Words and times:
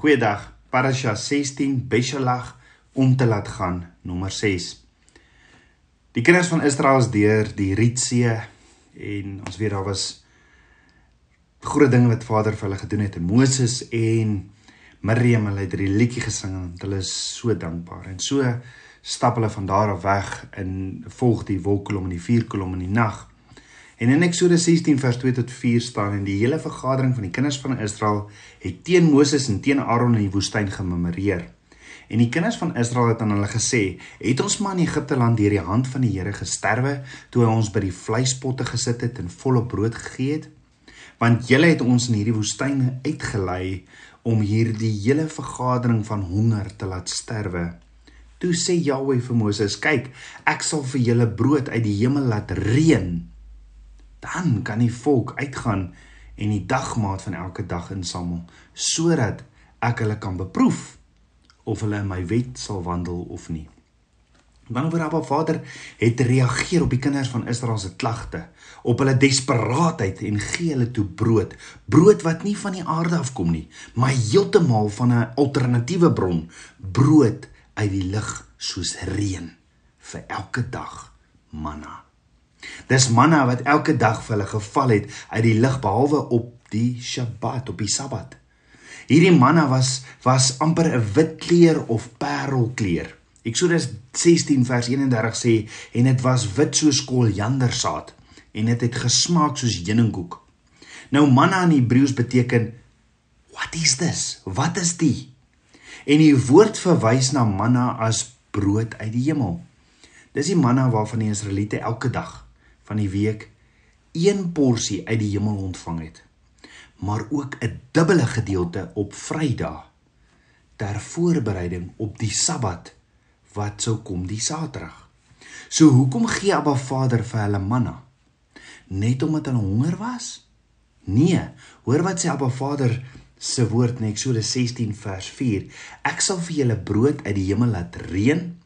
Goeiedag. 0.00 0.46
Parasha 0.72 1.12
16 1.14 1.88
Beshalach 1.88 2.56
om 2.92 3.16
te 3.16 3.26
laat 3.26 3.48
gaan 3.48 3.82
nommer 4.00 4.30
6. 4.32 4.86
Die 6.16 6.22
kinders 6.24 6.48
van 6.48 6.62
Israel 6.64 7.02
is 7.02 7.10
deur 7.12 7.50
die 7.58 7.74
Rietsee 7.76 8.32
en 8.96 9.34
ons 9.44 9.58
weet 9.60 9.74
daar 9.74 9.84
was 9.84 10.04
groot 11.60 11.92
dinge 11.92 12.08
wat 12.08 12.24
Vader 12.24 12.56
vir 12.56 12.70
hulle 12.70 12.80
gedoen 12.80 13.04
het. 13.04 13.20
Moses 13.20 13.82
en 13.92 14.32
Miriam 15.04 15.50
hulle 15.50 15.66
het 15.66 15.76
'n 15.76 15.96
liedjie 16.00 16.24
gesing 16.24 16.54
en 16.54 16.72
hulle 16.80 17.04
is 17.04 17.12
so 17.36 17.52
dankbaar. 17.52 18.06
En 18.06 18.18
so 18.18 18.40
stap 19.02 19.34
hulle 19.34 19.50
van 19.50 19.66
daar 19.66 19.92
af 19.92 20.02
weg 20.02 20.46
en 20.50 21.04
volg 21.08 21.44
die 21.44 21.60
wolkkolom 21.60 22.04
en 22.04 22.16
die 22.16 22.26
vuurkolom 22.28 22.72
in 22.72 22.88
die 22.88 22.96
nag. 23.02 23.29
En 24.00 24.08
in 24.08 24.22
Eksodus 24.24 24.62
16 24.64 24.96
vers 24.96 25.18
2 25.20 25.34
tot 25.36 25.50
4 25.52 25.80
staan 25.84 26.14
en 26.16 26.22
die 26.24 26.38
hele 26.40 26.56
vergadering 26.58 27.10
van 27.12 27.26
die 27.26 27.32
kinders 27.36 27.58
van 27.60 27.76
Israel 27.84 28.22
het 28.62 28.78
teen 28.88 29.10
Moses 29.12 29.48
en 29.52 29.58
teen 29.60 29.82
Aaron 29.82 30.14
in 30.16 30.22
die 30.22 30.32
woestyn 30.32 30.70
gememoreer. 30.72 31.42
En 32.08 32.22
die 32.22 32.30
kinders 32.32 32.56
van 32.56 32.72
Israel 32.80 33.10
het 33.10 33.20
aan 33.20 33.34
hulle 33.34 33.50
gesê: 33.52 34.00
"Het 34.18 34.40
ons 34.40 34.56
maar 34.58 34.78
in 34.78 34.86
Egipte 34.86 35.18
land 35.20 35.36
deur 35.36 35.52
die 35.52 35.66
hand 35.66 35.88
van 35.92 36.00
die 36.00 36.14
Here 36.14 36.32
gesterwe 36.32 37.02
toe 37.28 37.44
hy 37.44 37.52
ons 37.52 37.68
by 37.74 37.82
die 37.84 37.92
vleispotte 37.92 38.64
gesit 38.64 39.04
het 39.04 39.18
en 39.20 39.28
volop 39.28 39.68
brood 39.68 39.94
gegee 39.94 40.32
het? 40.32 40.48
Want 41.18 41.48
julle 41.52 41.68
het 41.68 41.84
ons 41.84 42.08
in 42.08 42.14
hierdie 42.14 42.38
woestyn 42.40 43.00
uitgelei 43.04 43.84
om 44.22 44.40
hierdie 44.40 44.94
hele 45.04 45.28
vergadering 45.28 46.06
van 46.06 46.22
honger 46.22 46.72
te 46.76 46.86
laat 46.86 47.08
sterwe." 47.08 47.74
Toe 48.38 48.56
sê 48.56 48.80
Jahweh 48.80 49.20
vir 49.20 49.36
Moses: 49.36 49.76
"Kyk, 49.78 50.08
ek 50.46 50.62
sal 50.62 50.84
vir 50.84 51.00
julle 51.00 51.28
brood 51.28 51.68
uit 51.68 51.84
die 51.84 51.98
hemel 52.00 52.32
laat 52.32 52.50
reën." 52.50 53.29
Dan 54.20 54.62
kan 54.62 54.78
die 54.78 54.92
volk 54.92 55.34
uitgaan 55.36 55.90
en 56.40 56.54
die 56.54 56.66
dagmaat 56.66 57.22
van 57.22 57.34
elke 57.34 57.66
dag 57.66 57.90
insamel 57.90 58.44
sodat 58.72 59.44
ek 59.80 60.04
hulle 60.04 60.18
kan 60.20 60.36
beproef 60.36 60.96
of 61.64 61.84
hulle 61.84 62.00
in 62.00 62.08
my 62.08 62.22
wet 62.28 62.58
sal 62.58 62.82
wandel 62.84 63.22
of 63.32 63.48
nie. 63.52 63.68
Dan 64.70 64.86
word 64.90 65.02
Abba 65.02 65.20
Vader 65.26 65.58
het 65.98 66.20
reageer 66.22 66.84
op 66.84 66.92
die 66.94 67.00
kinders 67.02 67.30
van 67.32 67.48
Israel 67.50 67.78
se 67.82 67.90
klagte, 67.98 68.44
op 68.86 69.02
hulle 69.02 69.16
desperaatheid 69.18 70.22
en 70.28 70.38
gee 70.38 70.70
hulle 70.70 70.90
toe 70.94 71.04
brood, 71.04 71.56
brood 71.90 72.22
wat 72.22 72.44
nie 72.46 72.54
van 72.56 72.78
die 72.78 72.84
aarde 72.86 73.18
afkom 73.18 73.50
nie, 73.50 73.66
maar 73.98 74.14
heeltemal 74.14 74.88
van 74.94 75.12
'n 75.12 75.32
alternatiewe 75.34 76.12
bron, 76.12 76.46
brood 76.78 77.48
uit 77.74 77.90
die 77.90 78.06
lug 78.14 78.30
soos 78.56 78.94
reën 79.10 79.50
vir 79.98 80.24
elke 80.28 80.68
dag 80.68 81.12
manna. 81.50 81.99
Dis 82.90 83.08
manna 83.08 83.44
wat 83.46 83.62
elke 83.62 83.96
dag 83.96 84.22
vir 84.24 84.36
hulle 84.36 84.48
geval 84.50 84.94
het 84.96 85.10
uit 85.30 85.44
die 85.46 85.58
lig 85.62 85.76
behalwe 85.82 86.24
op 86.34 86.52
die 86.74 86.98
Sabbat, 87.02 87.68
op 87.68 87.78
die 87.78 87.90
Sabbat. 87.90 88.36
Hierdie 89.10 89.34
manna 89.34 89.66
was 89.70 90.02
was 90.22 90.58
amper 90.58 90.86
'n 90.86 91.04
wit 91.14 91.36
kleur 91.38 91.86
of 91.86 92.08
parelkleur. 92.18 93.16
Eksodus 93.42 93.88
16 94.12 94.64
vers 94.64 94.88
31 94.88 95.36
sê 95.36 95.68
en 95.92 96.04
dit 96.04 96.20
was 96.20 96.52
wit 96.54 96.76
soos 96.76 97.04
koljandersaad 97.04 98.14
en 98.52 98.64
dit 98.64 98.80
het, 98.80 98.82
het 98.82 99.02
gesmaak 99.02 99.56
soos 99.56 99.82
heuningkoek. 99.86 100.40
Nou 101.10 101.30
manna 101.30 101.62
in 101.62 101.70
Hebreëus 101.70 102.14
beteken 102.14 102.72
what 103.50 103.74
is 103.74 103.96
this? 103.96 104.40
Wat 104.44 104.76
is 104.76 104.96
dit? 104.96 105.28
En 106.06 106.18
die 106.18 106.36
woord 106.36 106.78
verwys 106.78 107.32
na 107.32 107.44
manna 107.44 107.96
as 107.98 108.36
brood 108.50 108.94
uit 108.98 109.12
die 109.12 109.24
hemel. 109.30 109.60
Dis 110.32 110.46
die 110.46 110.56
manna 110.56 110.90
waarvan 110.90 111.18
die 111.18 111.30
Israeliete 111.30 111.78
elke 111.78 112.10
dag 112.10 112.49
van 112.90 112.98
die 112.98 113.10
week 113.10 113.46
een 114.18 114.48
porsie 114.52 115.04
uit 115.06 115.20
die 115.20 115.30
hemel 115.36 115.60
ontvang 115.62 116.00
het, 116.02 116.24
maar 117.06 117.22
ook 117.30 117.54
'n 117.62 117.80
dubbele 117.90 118.26
gedeelte 118.26 118.90
op 118.94 119.14
Vrydag 119.14 119.86
ter 120.76 121.00
voorbereiding 121.00 121.92
op 121.96 122.18
die 122.18 122.30
Sabbat 122.30 122.94
wat 123.52 123.82
sou 123.82 123.96
kom 123.96 124.26
die 124.26 124.40
Saterdag. 124.40 125.08
So 125.68 125.88
hoekom 125.88 126.26
gee 126.26 126.54
Abba 126.54 126.74
Vader 126.74 127.24
vir 127.24 127.40
hulle 127.40 127.58
manna? 127.58 128.02
Net 128.86 129.22
omdat 129.22 129.46
hulle 129.46 129.58
honger 129.58 129.96
was? 129.96 130.48
Nee, 131.04 131.48
hoor 131.82 132.02
wat 132.02 132.20
sê 132.20 132.28
Abba 132.28 132.48
Vader 132.48 133.02
se 133.38 133.68
woord 133.68 134.00
in 134.00 134.06
Eksodus 134.06 134.50
16 134.52 134.94
vers 134.94 135.28
4. 135.28 135.70
Ek 136.02 136.20
sal 136.20 136.38
vir 136.38 136.56
julle 136.56 136.76
brood 136.76 137.22
uit 137.26 137.34
die 137.34 137.46
hemel 137.46 137.68
laat 137.68 137.96
reën 137.96 138.59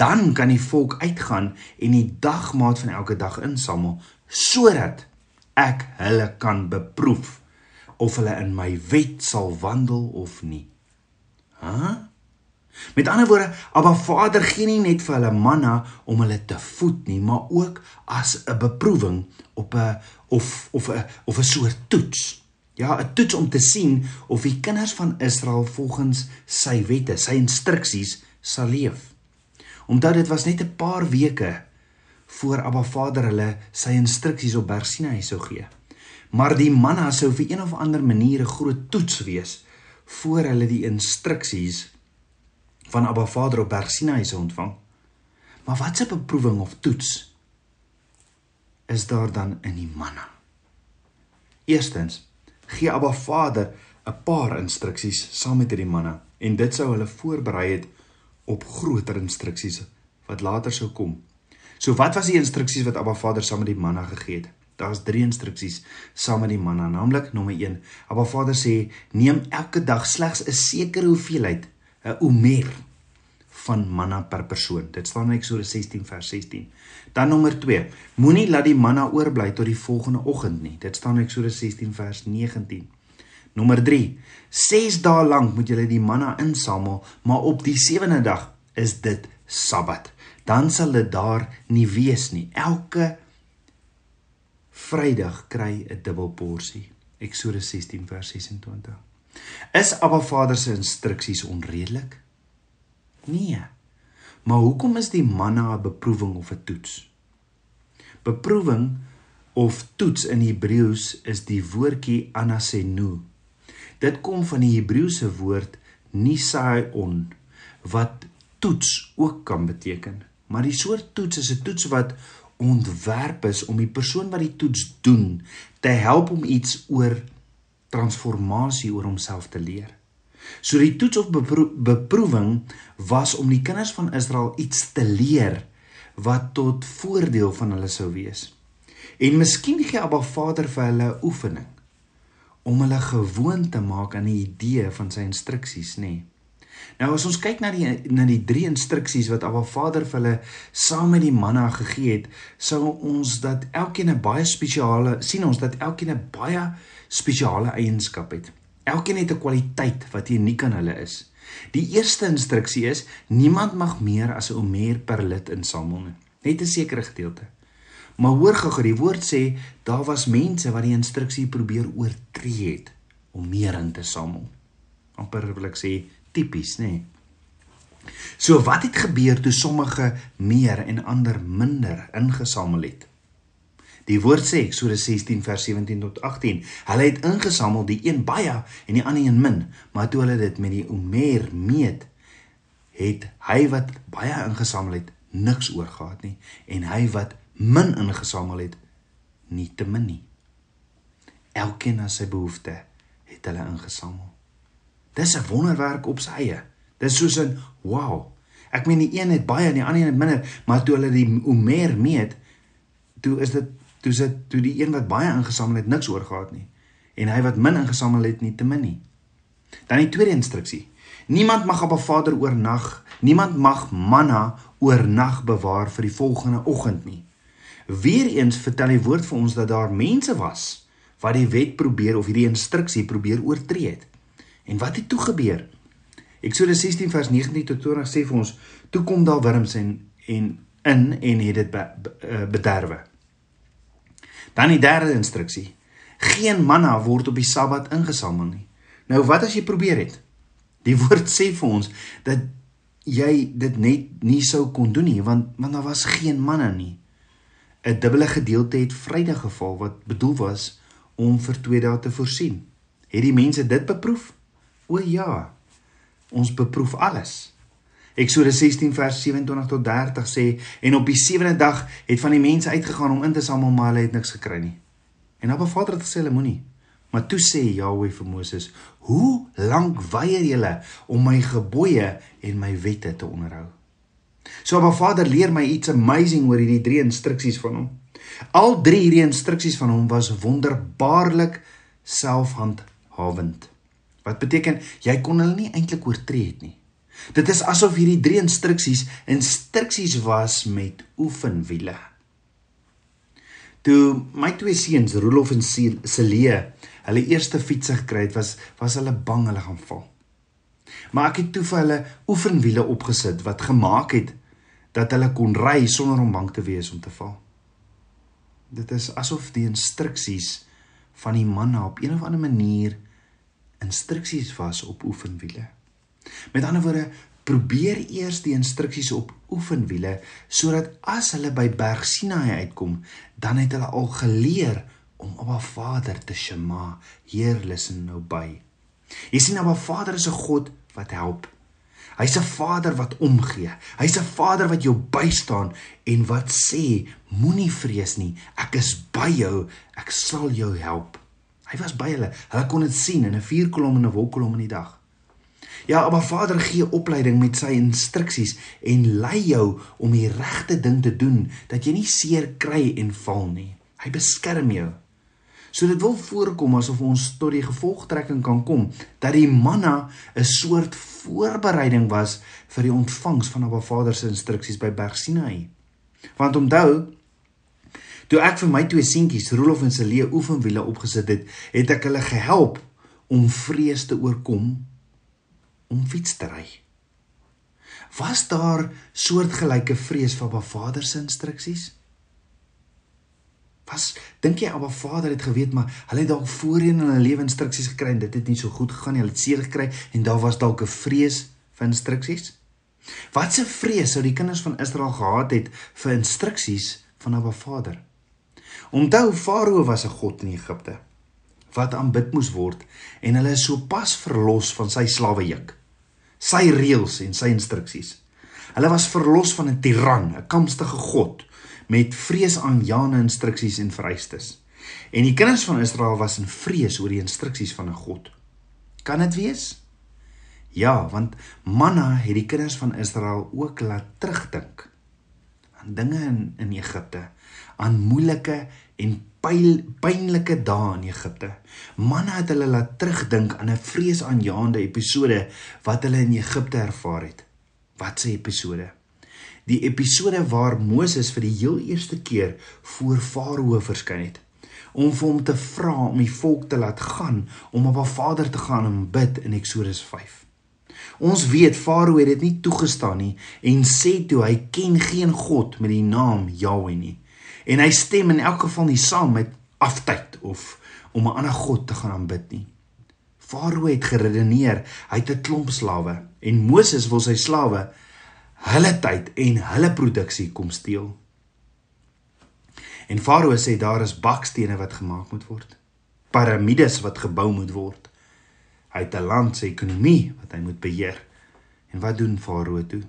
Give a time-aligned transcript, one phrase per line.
[0.00, 5.04] dan kan die volk uitgaan en die dagmaat van elke dag insamel sodat
[5.60, 7.40] ek hulle kan beproef
[8.00, 10.64] of hulle in my wet sal wandel of nie.
[11.60, 11.74] Hæ?
[11.76, 11.98] Huh?
[12.94, 15.74] Met ander woorde, Abba Vader gee nie net vir hulle manna
[16.08, 21.04] om hulle te voed nie, maar ook as 'n beproewing op 'n of of 'n
[21.24, 22.42] of 'n soort toets.
[22.74, 27.32] Ja, 'n toets om te sien of die kinders van Israel volgens sy wette, sy
[27.32, 29.14] instruksies sal leef.
[29.90, 31.62] Omdat dit was net 'n paar weke
[32.26, 35.66] voor Abba Vader hulle sy instruksies op Berg Sinai sou gee.
[36.30, 39.64] Maar die manna sou vir een of ander manier 'n groot toets wees
[40.04, 41.90] voor hulle die instruksies
[42.88, 44.74] van Abba Vader op Berg Sinai sou ontvang.
[45.64, 47.34] Maar wat 'n beproewing of toets
[48.86, 50.28] is daar dan in die manna?
[51.64, 52.30] Eerstens
[52.66, 53.74] gee Abba Vader
[54.06, 57.86] 'n paar instruksies saam met hierdie manna en dit sou hulle voorberei het
[58.50, 59.82] op groter instruksies
[60.30, 61.18] wat later sou kom.
[61.80, 64.50] So wat was die instruksies wat Abba Vader saam met die manna gegee het?
[64.80, 65.82] Daar's drie instruksies
[66.14, 67.80] saam met die manna, naamlik nommer 1.
[68.12, 71.68] Abba Vader sê: "Neem elke dag slegs 'n sekere hoeveelheid,
[72.04, 72.68] 'n omer
[73.64, 76.70] van manna per persoon." Dit staan in Eksodus 16 vers 16.
[77.12, 77.86] Dan nommer 2.
[78.14, 80.76] Moenie laat die manna oorbly tot die volgende oggend nie.
[80.78, 82.88] Dit staan in Eksodus 16 vers 19.
[83.52, 84.18] Nommer 3.
[84.50, 89.28] 6 dae lank moet julle die manna insamel, maar op die 7de dag is dit
[89.46, 90.12] Sabbat.
[90.44, 92.48] Dan sal dit daar nie wees nie.
[92.52, 93.16] Elke
[94.70, 96.90] Vrydag kry 'n dubbel porsie.
[97.18, 98.94] Eksodus 16 vers 26.
[99.72, 102.20] Is Abba Vader se instruksies onredelik?
[103.24, 103.62] Nee.
[104.42, 107.10] Maar hoekom is die manna 'n beproewing of 'n toets?
[108.22, 108.98] Beproewing
[109.52, 113.20] of toets in Hebreëus is die woordjie anasenu
[114.00, 115.76] Dit kom van die Hebreëse woord
[116.16, 117.28] nisaon
[117.92, 118.24] wat
[118.58, 120.22] toets ook kan beteken.
[120.46, 122.14] Maar die soort toets is 'n toets wat
[122.56, 125.42] ontwerp is om die persoon wat die toets doen
[125.80, 127.22] te help om iets oor
[127.88, 129.96] transformasie oor homself te leer.
[130.60, 132.62] So die toets of bepro beproewing
[132.96, 135.66] was om die kinders van Israel iets te leer
[136.14, 138.56] wat tot voordeel van hulle sou wees.
[139.18, 141.66] En miskien gee Abba Vader vir hulle 'n oefening
[142.62, 146.06] om hulle gewoon te maak aan die idee van sy instruksies, nê.
[146.06, 146.24] Nee.
[147.00, 150.34] Nou as ons kyk na die na die drie instruksies wat Abba Vader vir hulle
[150.72, 152.28] saam met die manna gegee het,
[152.58, 156.72] sou ons dat elkeen 'n baie spesiale sien ons dat elkeen 'n baie
[157.08, 158.52] spesiale eienskap het.
[158.84, 161.30] Elkeen het 'n kwaliteit wat uniek aan hulle is.
[161.72, 166.60] Die eerste instruksie is niemand mag meer as 'n omer per lid insamel nie, net
[166.60, 167.42] 'n sekere gedeelte.
[168.16, 169.42] Maar hoor gou, die woord sê
[169.86, 172.90] daar was mense wat die instruksie probeer oortree het
[173.30, 174.48] om meer in te samel.
[175.20, 175.90] amper wil ek sê
[176.32, 176.90] tipies, nê?
[176.90, 178.14] Nee.
[178.40, 183.06] So wat het gebeur toe sommige meer en ander minder ingesamel het?
[184.08, 186.62] Die woord sê Eksodus 16 vers 17 tot 18.
[186.88, 188.56] Hulle het ingesamel die een baie
[188.86, 189.60] en die ander een min,
[189.92, 192.06] maar toe hulle dit met die omer meet,
[192.96, 196.34] het hy wat baie ingesamel het niks oorgehad nie
[196.66, 198.76] en hy wat min ingesamel het
[199.52, 200.22] nie te min nie.
[201.52, 202.72] Elkeen na sy behoefte
[203.28, 204.30] het hulle ingesamel.
[205.14, 206.62] Dis 'n wonderwerk op sy eie.
[206.98, 208.32] Dis soos 'n wow.
[208.70, 211.42] Ek meen die een het baie en die ander het minder, maar toe hulle die
[211.44, 212.36] omer meet,
[213.20, 213.68] toe is dit
[214.00, 216.68] toe sit toe die een wat baie ingesamel het niks oor gehad nie
[217.14, 219.00] en hy wat min ingesamel het nie te min nie.
[219.86, 220.88] Dan die tweede instruksie.
[221.26, 227.04] Niemand mag op 'n Vader oornag, niemand mag manna oornag bewaar vir die volgende oggend
[227.04, 227.24] nie.
[227.90, 230.86] Weereens vertel die woord vir ons dat daar mense was
[231.20, 234.06] wat die wet probeer of hierdie instruksie probeer oortree het.
[234.64, 235.66] En wat het toe gebeur?
[236.40, 238.54] Eksodus 16 vers 19 tot 20 sê vir ons:
[238.90, 243.00] "Toe kom daar wurms en en in en het dit be, be, eh, bederwe."
[244.54, 245.74] Dan die derde instruksie.
[246.18, 248.66] Geen manna word op die Sabbat ingesamel nie.
[249.06, 250.20] Nou wat as jy probeer het?
[250.82, 251.90] Die woord sê vir ons
[252.22, 252.38] dat
[253.04, 256.99] jy dit net nie sou kon doen nie want want daar was geen manna nie.
[257.82, 260.80] 'n Dubbele gedeelte het Vrydag geval wat bedoel was
[261.14, 262.66] om vir 2 dae te voorsien.
[263.08, 264.32] Het die mense dit beproef?
[264.86, 265.54] O ja.
[266.30, 267.54] Ons beproef alles.
[268.14, 272.40] Eksodus 16 vers 27 tot 30 sê en op die sewende dag het van die
[272.40, 274.76] mense uitgegaan om in te samel maar hulle het niks gekry nie.
[275.38, 276.60] En Abba Vader het gesê hulle moenie.
[277.10, 282.80] Maar toe sê Jahweh vir Moses: "Hoe lank weier julle om my gebooie en my
[282.80, 283.79] wette te onderhou?"
[284.62, 287.88] So Abba Vader leer my iets amazing oor hierdie drie instruksies van hom.
[288.56, 291.60] Al drie hierdie instruksies van hom was wonderbaarlik
[292.04, 293.68] selfhandhawend.
[294.26, 296.76] Wat beteken jy kon hulle nie eintlik oortree het nie.
[297.36, 301.96] Dit is asof hierdie drie instruksies instruksies was met oefenwiele.
[303.84, 306.56] Toe my twee seuns, Rolof en Celie,
[307.06, 310.04] hulle eerste fiets gekry het, was was hulle bang hulle gaan val.
[311.16, 311.98] Maar ek het toe vir hulle
[312.28, 314.34] oefenwiele opgesit wat gemaak het
[314.92, 317.36] dat hulle kon ry sonder om bang te wees om te val.
[318.68, 320.64] Dit is asof die instruksies
[321.22, 322.96] van die manne op een of ander manier
[323.80, 325.66] instruksies was op oefenwiele.
[326.52, 327.08] Met ander woorde,
[327.42, 333.00] probeer eers die instruksies op oefenwiele sodat as hulle by Berg Sinaai uitkom,
[333.34, 334.84] dan het hulle al geleer
[335.16, 338.60] om 'n Vader te shema, Heer listen nou by.
[339.30, 341.48] Jy sien 'n Vader is 'n God wat help.
[342.18, 343.70] Hy's 'n Vader wat omgee.
[343.98, 345.72] Hy's 'n Vader wat jou bystaan
[346.04, 348.34] en wat sê, moenie vrees nie.
[348.56, 349.68] Ek is by jou.
[349.96, 351.18] Ek sal jou help.
[351.70, 352.32] Hy was by hulle.
[352.48, 354.98] Hulle kon dit sien in 'n vuurkolom en 'n wolkkolom in die dag.
[355.86, 361.02] Ja, maar Vader gee opleiding met sy instruksies en lei jou om die regte ding
[361.02, 363.74] te doen dat jy nie seer kry en val nie.
[364.04, 364.90] Hy beskerm jou.
[365.70, 368.88] So dit wil voorkom asof ons tot die gevolgtrekking kan kom
[369.22, 374.78] dat die manna 'n soort voorbereiding was vir die ontvangs van Abba Vader se instruksies
[374.78, 375.68] by Berg Sinaï.
[376.36, 377.14] Want onthou,
[378.28, 382.20] toe ek vir my twee seentjies, Rolof en Celie, oefenwiele opgesit het, het ek hulle
[382.20, 382.78] gehelp
[383.28, 384.86] om vrees te oorkom
[385.86, 386.66] om fiets te ry.
[388.18, 391.99] Was daar soortgelyke vrees vir Abba Vader se instruksies?
[393.90, 397.42] Was dink jy Abba Vader het geweet maar hulle het dalk voorheen in hulle lewe
[397.46, 399.24] instruksies gekry en dit het nie so goed gegaan nie.
[399.24, 402.52] Hulle het seer gekry en daar was dalk 'n vrees vir instruksies.
[403.32, 407.98] Wat 'n vrees sou die kinders van Israel gehad het vir instruksies van Abba Vader?
[408.90, 410.98] Onthou Farao was 'n god in Egipte
[411.72, 412.82] wat aanbid moes word
[413.20, 415.80] en hulle is sopas verlos van sy slawejuk
[416.40, 418.14] sy reëls en sy instruksies.
[418.74, 421.44] Hulle was verlos van 'n tiran, 'n kamstige god
[421.90, 424.52] met vreesaanjaende instruksies en vereistes.
[425.10, 428.30] En die kinders van Israel was in vrees oor die instruksies van 'n god.
[429.02, 429.82] Kan dit wees?
[430.68, 434.88] Ja, want manna het die kinders van Israel ook laat terugdink
[435.72, 437.28] aan dinge in in Egipte,
[437.76, 438.66] aan moeilike
[438.96, 439.24] en
[440.00, 441.54] pynlike dae in Egipte.
[441.96, 445.48] Manne het hulle laat terugdink aan 'n vreesaanjaende episode
[445.82, 447.44] wat hulle in Egipte ervaar het.
[447.96, 448.99] Wat 'n episode?
[449.70, 454.40] Die episode waar Moses vir die heel eerste keer voor Farao verskyn het.
[454.92, 458.50] om vir hom te vra om die volk te laat gaan om op haar Vader
[458.50, 460.32] te gaan en bid in Eksodus 5.
[461.18, 465.78] Ons weet Farao het dit nie toegestaan nie en sê toe hy ken geen god
[465.78, 467.16] met die naam Jahweh nie.
[467.70, 470.78] En hy stem in elk geval nie saam met aftyd of
[471.12, 472.66] om 'n ander god te gaan aanbid nie.
[473.38, 477.88] Farao het geredeneer hy het 'n klomp slawe en Moses wil sy slawe
[478.68, 481.08] hulle tyd en hulle produksie kom steel.
[483.10, 485.76] En Farao sê daar is bakstene wat gemaak moet word.
[486.30, 488.10] Piramides wat gebou moet word.
[488.94, 491.18] Hy het 'n land se ekonomie wat hy moet beheer.
[491.92, 493.02] En wat doen Farao toe?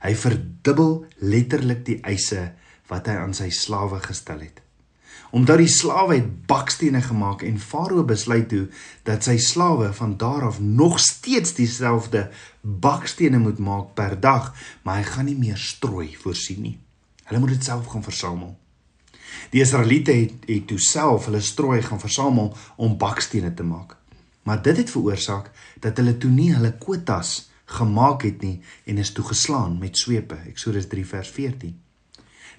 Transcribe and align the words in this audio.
Hy 0.00 0.14
verdubbel 0.14 1.06
letterlik 1.18 1.84
die 1.84 2.00
eise 2.00 2.52
wat 2.88 3.06
hy 3.06 3.16
aan 3.20 3.34
sy 3.34 3.50
slawe 3.50 4.00
gestel 4.00 4.40
het. 4.40 4.62
Omdat 5.30 5.60
die 5.62 5.70
slawe 5.70 6.14
het 6.14 6.46
bakstene 6.46 7.02
gemaak 7.02 7.42
en 7.46 7.60
Farao 7.60 8.04
besluit 8.04 8.48
toe 8.48 8.66
dat 9.06 9.24
sy 9.24 9.36
slawe 9.38 9.92
van 9.94 10.16
daar 10.18 10.46
af 10.48 10.60
nog 10.60 10.98
steeds 11.00 11.54
dieselfde 11.54 12.30
bakstene 12.60 13.38
moet 13.38 13.58
maak 13.58 13.94
per 13.94 14.16
dag, 14.20 14.54
maar 14.82 15.00
hy 15.00 15.06
gaan 15.06 15.28
nie 15.30 15.38
meer 15.38 15.58
strooi 15.58 16.16
voorsien 16.16 16.62
nie. 16.62 16.78
Hulle 17.24 17.40
moet 17.40 17.54
dit 17.54 17.64
self 17.64 17.86
gaan 17.86 18.02
versamel. 18.02 18.56
Die 19.50 19.62
Israeliete 19.62 20.12
het, 20.12 20.32
het 20.46 20.66
toe 20.66 20.78
self 20.82 21.28
hulle 21.30 21.40
strooi 21.40 21.82
gaan 21.82 22.02
versamel 22.02 22.50
om 22.76 22.98
bakstene 22.98 23.54
te 23.54 23.62
maak. 23.62 23.96
Maar 24.42 24.62
dit 24.62 24.76
het 24.76 24.90
veroorsaak 24.90 25.50
dat 25.80 25.96
hulle 25.96 26.16
toe 26.18 26.30
nie 26.30 26.50
hulle 26.54 26.72
kwotas 26.78 27.50
gemaak 27.70 28.24
het 28.26 28.42
nie 28.42 28.58
en 28.84 28.98
is 28.98 29.12
toe 29.14 29.24
geslaan 29.24 29.78
met 29.78 29.98
swepe. 29.98 30.38
Eksodus 30.50 30.88
3 30.90 31.06
vers 31.06 31.30
14. 31.30 31.76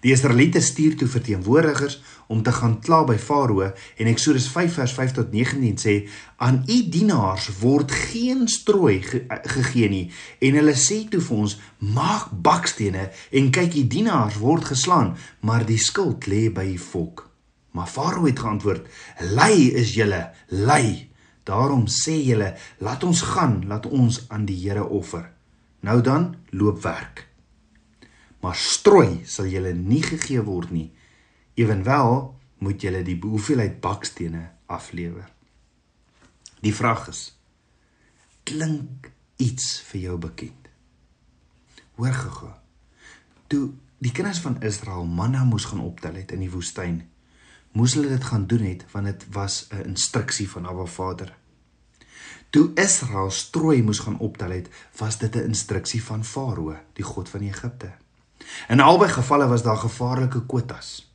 Die 0.02 0.12
Israeliete 0.12 0.62
stuur 0.62 0.96
toe 0.98 1.08
verteenwoordigers 1.08 2.02
om 2.28 2.42
te 2.42 2.52
gaan 2.52 2.80
kla 2.82 3.04
by 3.06 3.18
Farao 3.22 3.62
en 3.62 4.10
Eksodus 4.10 4.48
5 4.50 4.80
vers 4.80 4.96
5 4.98 5.14
tot 5.20 5.32
19 5.34 5.78
sê 5.78 5.96
aan 6.42 6.64
u 6.66 6.78
dienaars 6.90 7.52
word 7.60 7.94
geen 8.10 8.48
strooi 8.50 8.98
ge 9.06 9.22
gegee 9.54 9.90
nie 9.94 10.06
en 10.42 10.58
hulle 10.58 10.74
sê 10.74 11.04
toe 11.12 11.22
vir 11.22 11.44
ons 11.46 11.58
maak 11.94 12.34
bakstene 12.34 13.10
en 13.30 13.54
kyk 13.54 13.78
u 13.78 13.86
dienaars 13.94 14.42
word 14.42 14.72
geslaan 14.74 15.14
maar 15.46 15.68
die 15.70 15.78
skuld 15.78 16.26
lê 16.26 16.48
by 16.50 16.66
die 16.74 16.82
volk. 16.82 17.28
Maar 17.72 17.88
Farao 17.88 18.26
het 18.26 18.40
geantwoord: 18.40 18.88
"Lei 19.38 19.72
is 19.72 19.94
julle, 19.94 20.32
lei. 20.50 21.10
Daarom 21.44 21.86
sê 21.88 22.18
julle, 22.26 22.56
laat 22.78 23.04
ons 23.04 23.22
gaan, 23.22 23.64
laat 23.68 23.86
ons 23.86 24.26
aan 24.28 24.46
die 24.46 24.58
Here 24.68 24.84
offer. 24.88 25.32
Nou 25.80 26.02
dan, 26.02 26.36
loop 26.50 26.82
werk." 26.84 27.31
Maar 28.42 28.56
strooi 28.56 29.22
sal 29.26 29.46
julle 29.46 29.74
nie 29.74 30.02
gegee 30.04 30.42
word 30.42 30.72
nie. 30.72 30.90
Ewenwel 31.60 32.36
moet 32.62 32.82
julle 32.82 33.04
die 33.06 33.18
hoeveelheid 33.22 33.80
bakstene 33.82 34.50
aflewer. 34.66 35.30
Die 36.62 36.74
vraag 36.74 37.08
is: 37.10 37.22
klink 38.44 39.12
iets 39.42 39.80
vir 39.90 40.02
jou 40.02 40.18
bekend? 40.22 40.70
Hoor 41.98 42.18
gou. 42.18 42.52
Toe 43.52 43.72
die 44.02 44.14
kinders 44.14 44.42
van 44.42 44.62
Israel 44.66 45.06
manna 45.06 45.44
moes 45.46 45.68
gaan 45.70 45.84
optel 45.84 46.18
het 46.18 46.32
in 46.34 46.42
die 46.42 46.52
woestyn, 46.54 47.02
moes 47.78 47.94
hulle 47.98 48.10
dit 48.10 48.24
gaan 48.26 48.48
doen 48.50 48.66
het 48.66 48.86
want 48.94 49.06
dit 49.06 49.26
was 49.34 49.68
'n 49.70 49.94
instruksie 49.94 50.50
van 50.50 50.66
Abba 50.66 50.86
Vader. 50.86 51.36
Toe 52.50 52.72
Israel 52.76 53.32
strooi 53.32 53.84
moes 53.84 54.00
gaan 54.00 54.20
optel 54.20 54.50
het, 54.50 54.70
was 54.98 55.18
dit 55.18 55.36
'n 55.36 55.48
instruksie 55.54 56.04
van 56.04 56.24
Farao, 56.24 56.76
die 56.94 57.04
god 57.04 57.30
van 57.30 57.42
Egipte. 57.42 57.92
In 58.70 58.80
albei 58.80 59.10
gevalle 59.10 59.48
was 59.48 59.64
daar 59.64 59.78
gevaarlike 59.78 60.46
kwotas. 60.46 61.12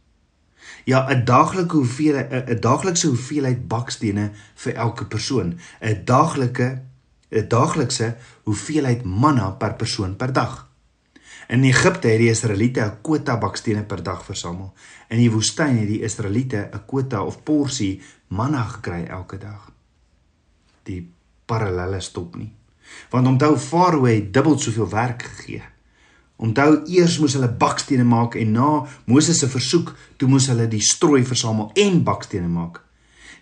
Ja, 0.84 1.06
'n 1.10 1.24
daaglikse 1.24 1.76
hoeveelheid 1.76 2.48
'n 2.48 2.60
daaglikse 2.60 3.06
hoeveelheid 3.06 3.68
bakstene 3.68 4.30
vir 4.54 4.74
elke 4.74 5.04
persoon, 5.04 5.58
'n 5.80 6.04
daaglike 6.04 6.82
'n 7.30 7.48
daaglikse 7.48 8.16
hoeveelheid 8.42 9.02
manna 9.04 9.50
per 9.50 9.74
persoon 9.74 10.16
per 10.16 10.32
dag. 10.32 10.68
In 11.48 11.62
Egipte 11.62 12.08
het 12.08 12.18
die 12.18 12.30
Israeliete 12.30 12.80
'n 12.80 13.00
kwota 13.02 13.38
bakstene 13.38 13.82
per 13.82 14.02
dag 14.02 14.24
versamel. 14.24 14.72
In 15.08 15.18
die 15.18 15.30
woestyn 15.30 15.78
het 15.78 15.88
die 15.88 16.02
Israeliete 16.02 16.68
'n 16.72 16.84
kwota 16.86 17.22
of 17.22 17.42
porsie 17.42 18.02
manna 18.28 18.62
gekry 18.62 19.04
elke 19.04 19.38
dag. 19.38 19.70
Die 20.82 21.12
parallelle 21.44 22.00
stop 22.00 22.36
nie. 22.36 22.52
Want 23.10 23.26
onthou 23.26 23.58
Farao 23.58 24.04
het 24.04 24.32
dubbel 24.32 24.58
soveel 24.58 24.88
werk 24.88 25.22
gegee. 25.22 25.62
Onthou 26.36 26.82
eers 26.92 27.18
moes 27.18 27.36
hulle 27.36 27.48
bakstene 27.48 28.04
maak 28.04 28.36
en 28.36 28.52
na 28.52 28.70
Moses 29.08 29.40
se 29.40 29.48
versoek 29.48 29.94
toe 30.20 30.28
moes 30.28 30.48
hulle 30.52 30.68
die 30.68 30.82
strooi 30.84 31.24
versamel 31.24 31.70
en 31.74 32.02
bakstene 32.04 32.48
maak. 32.48 32.82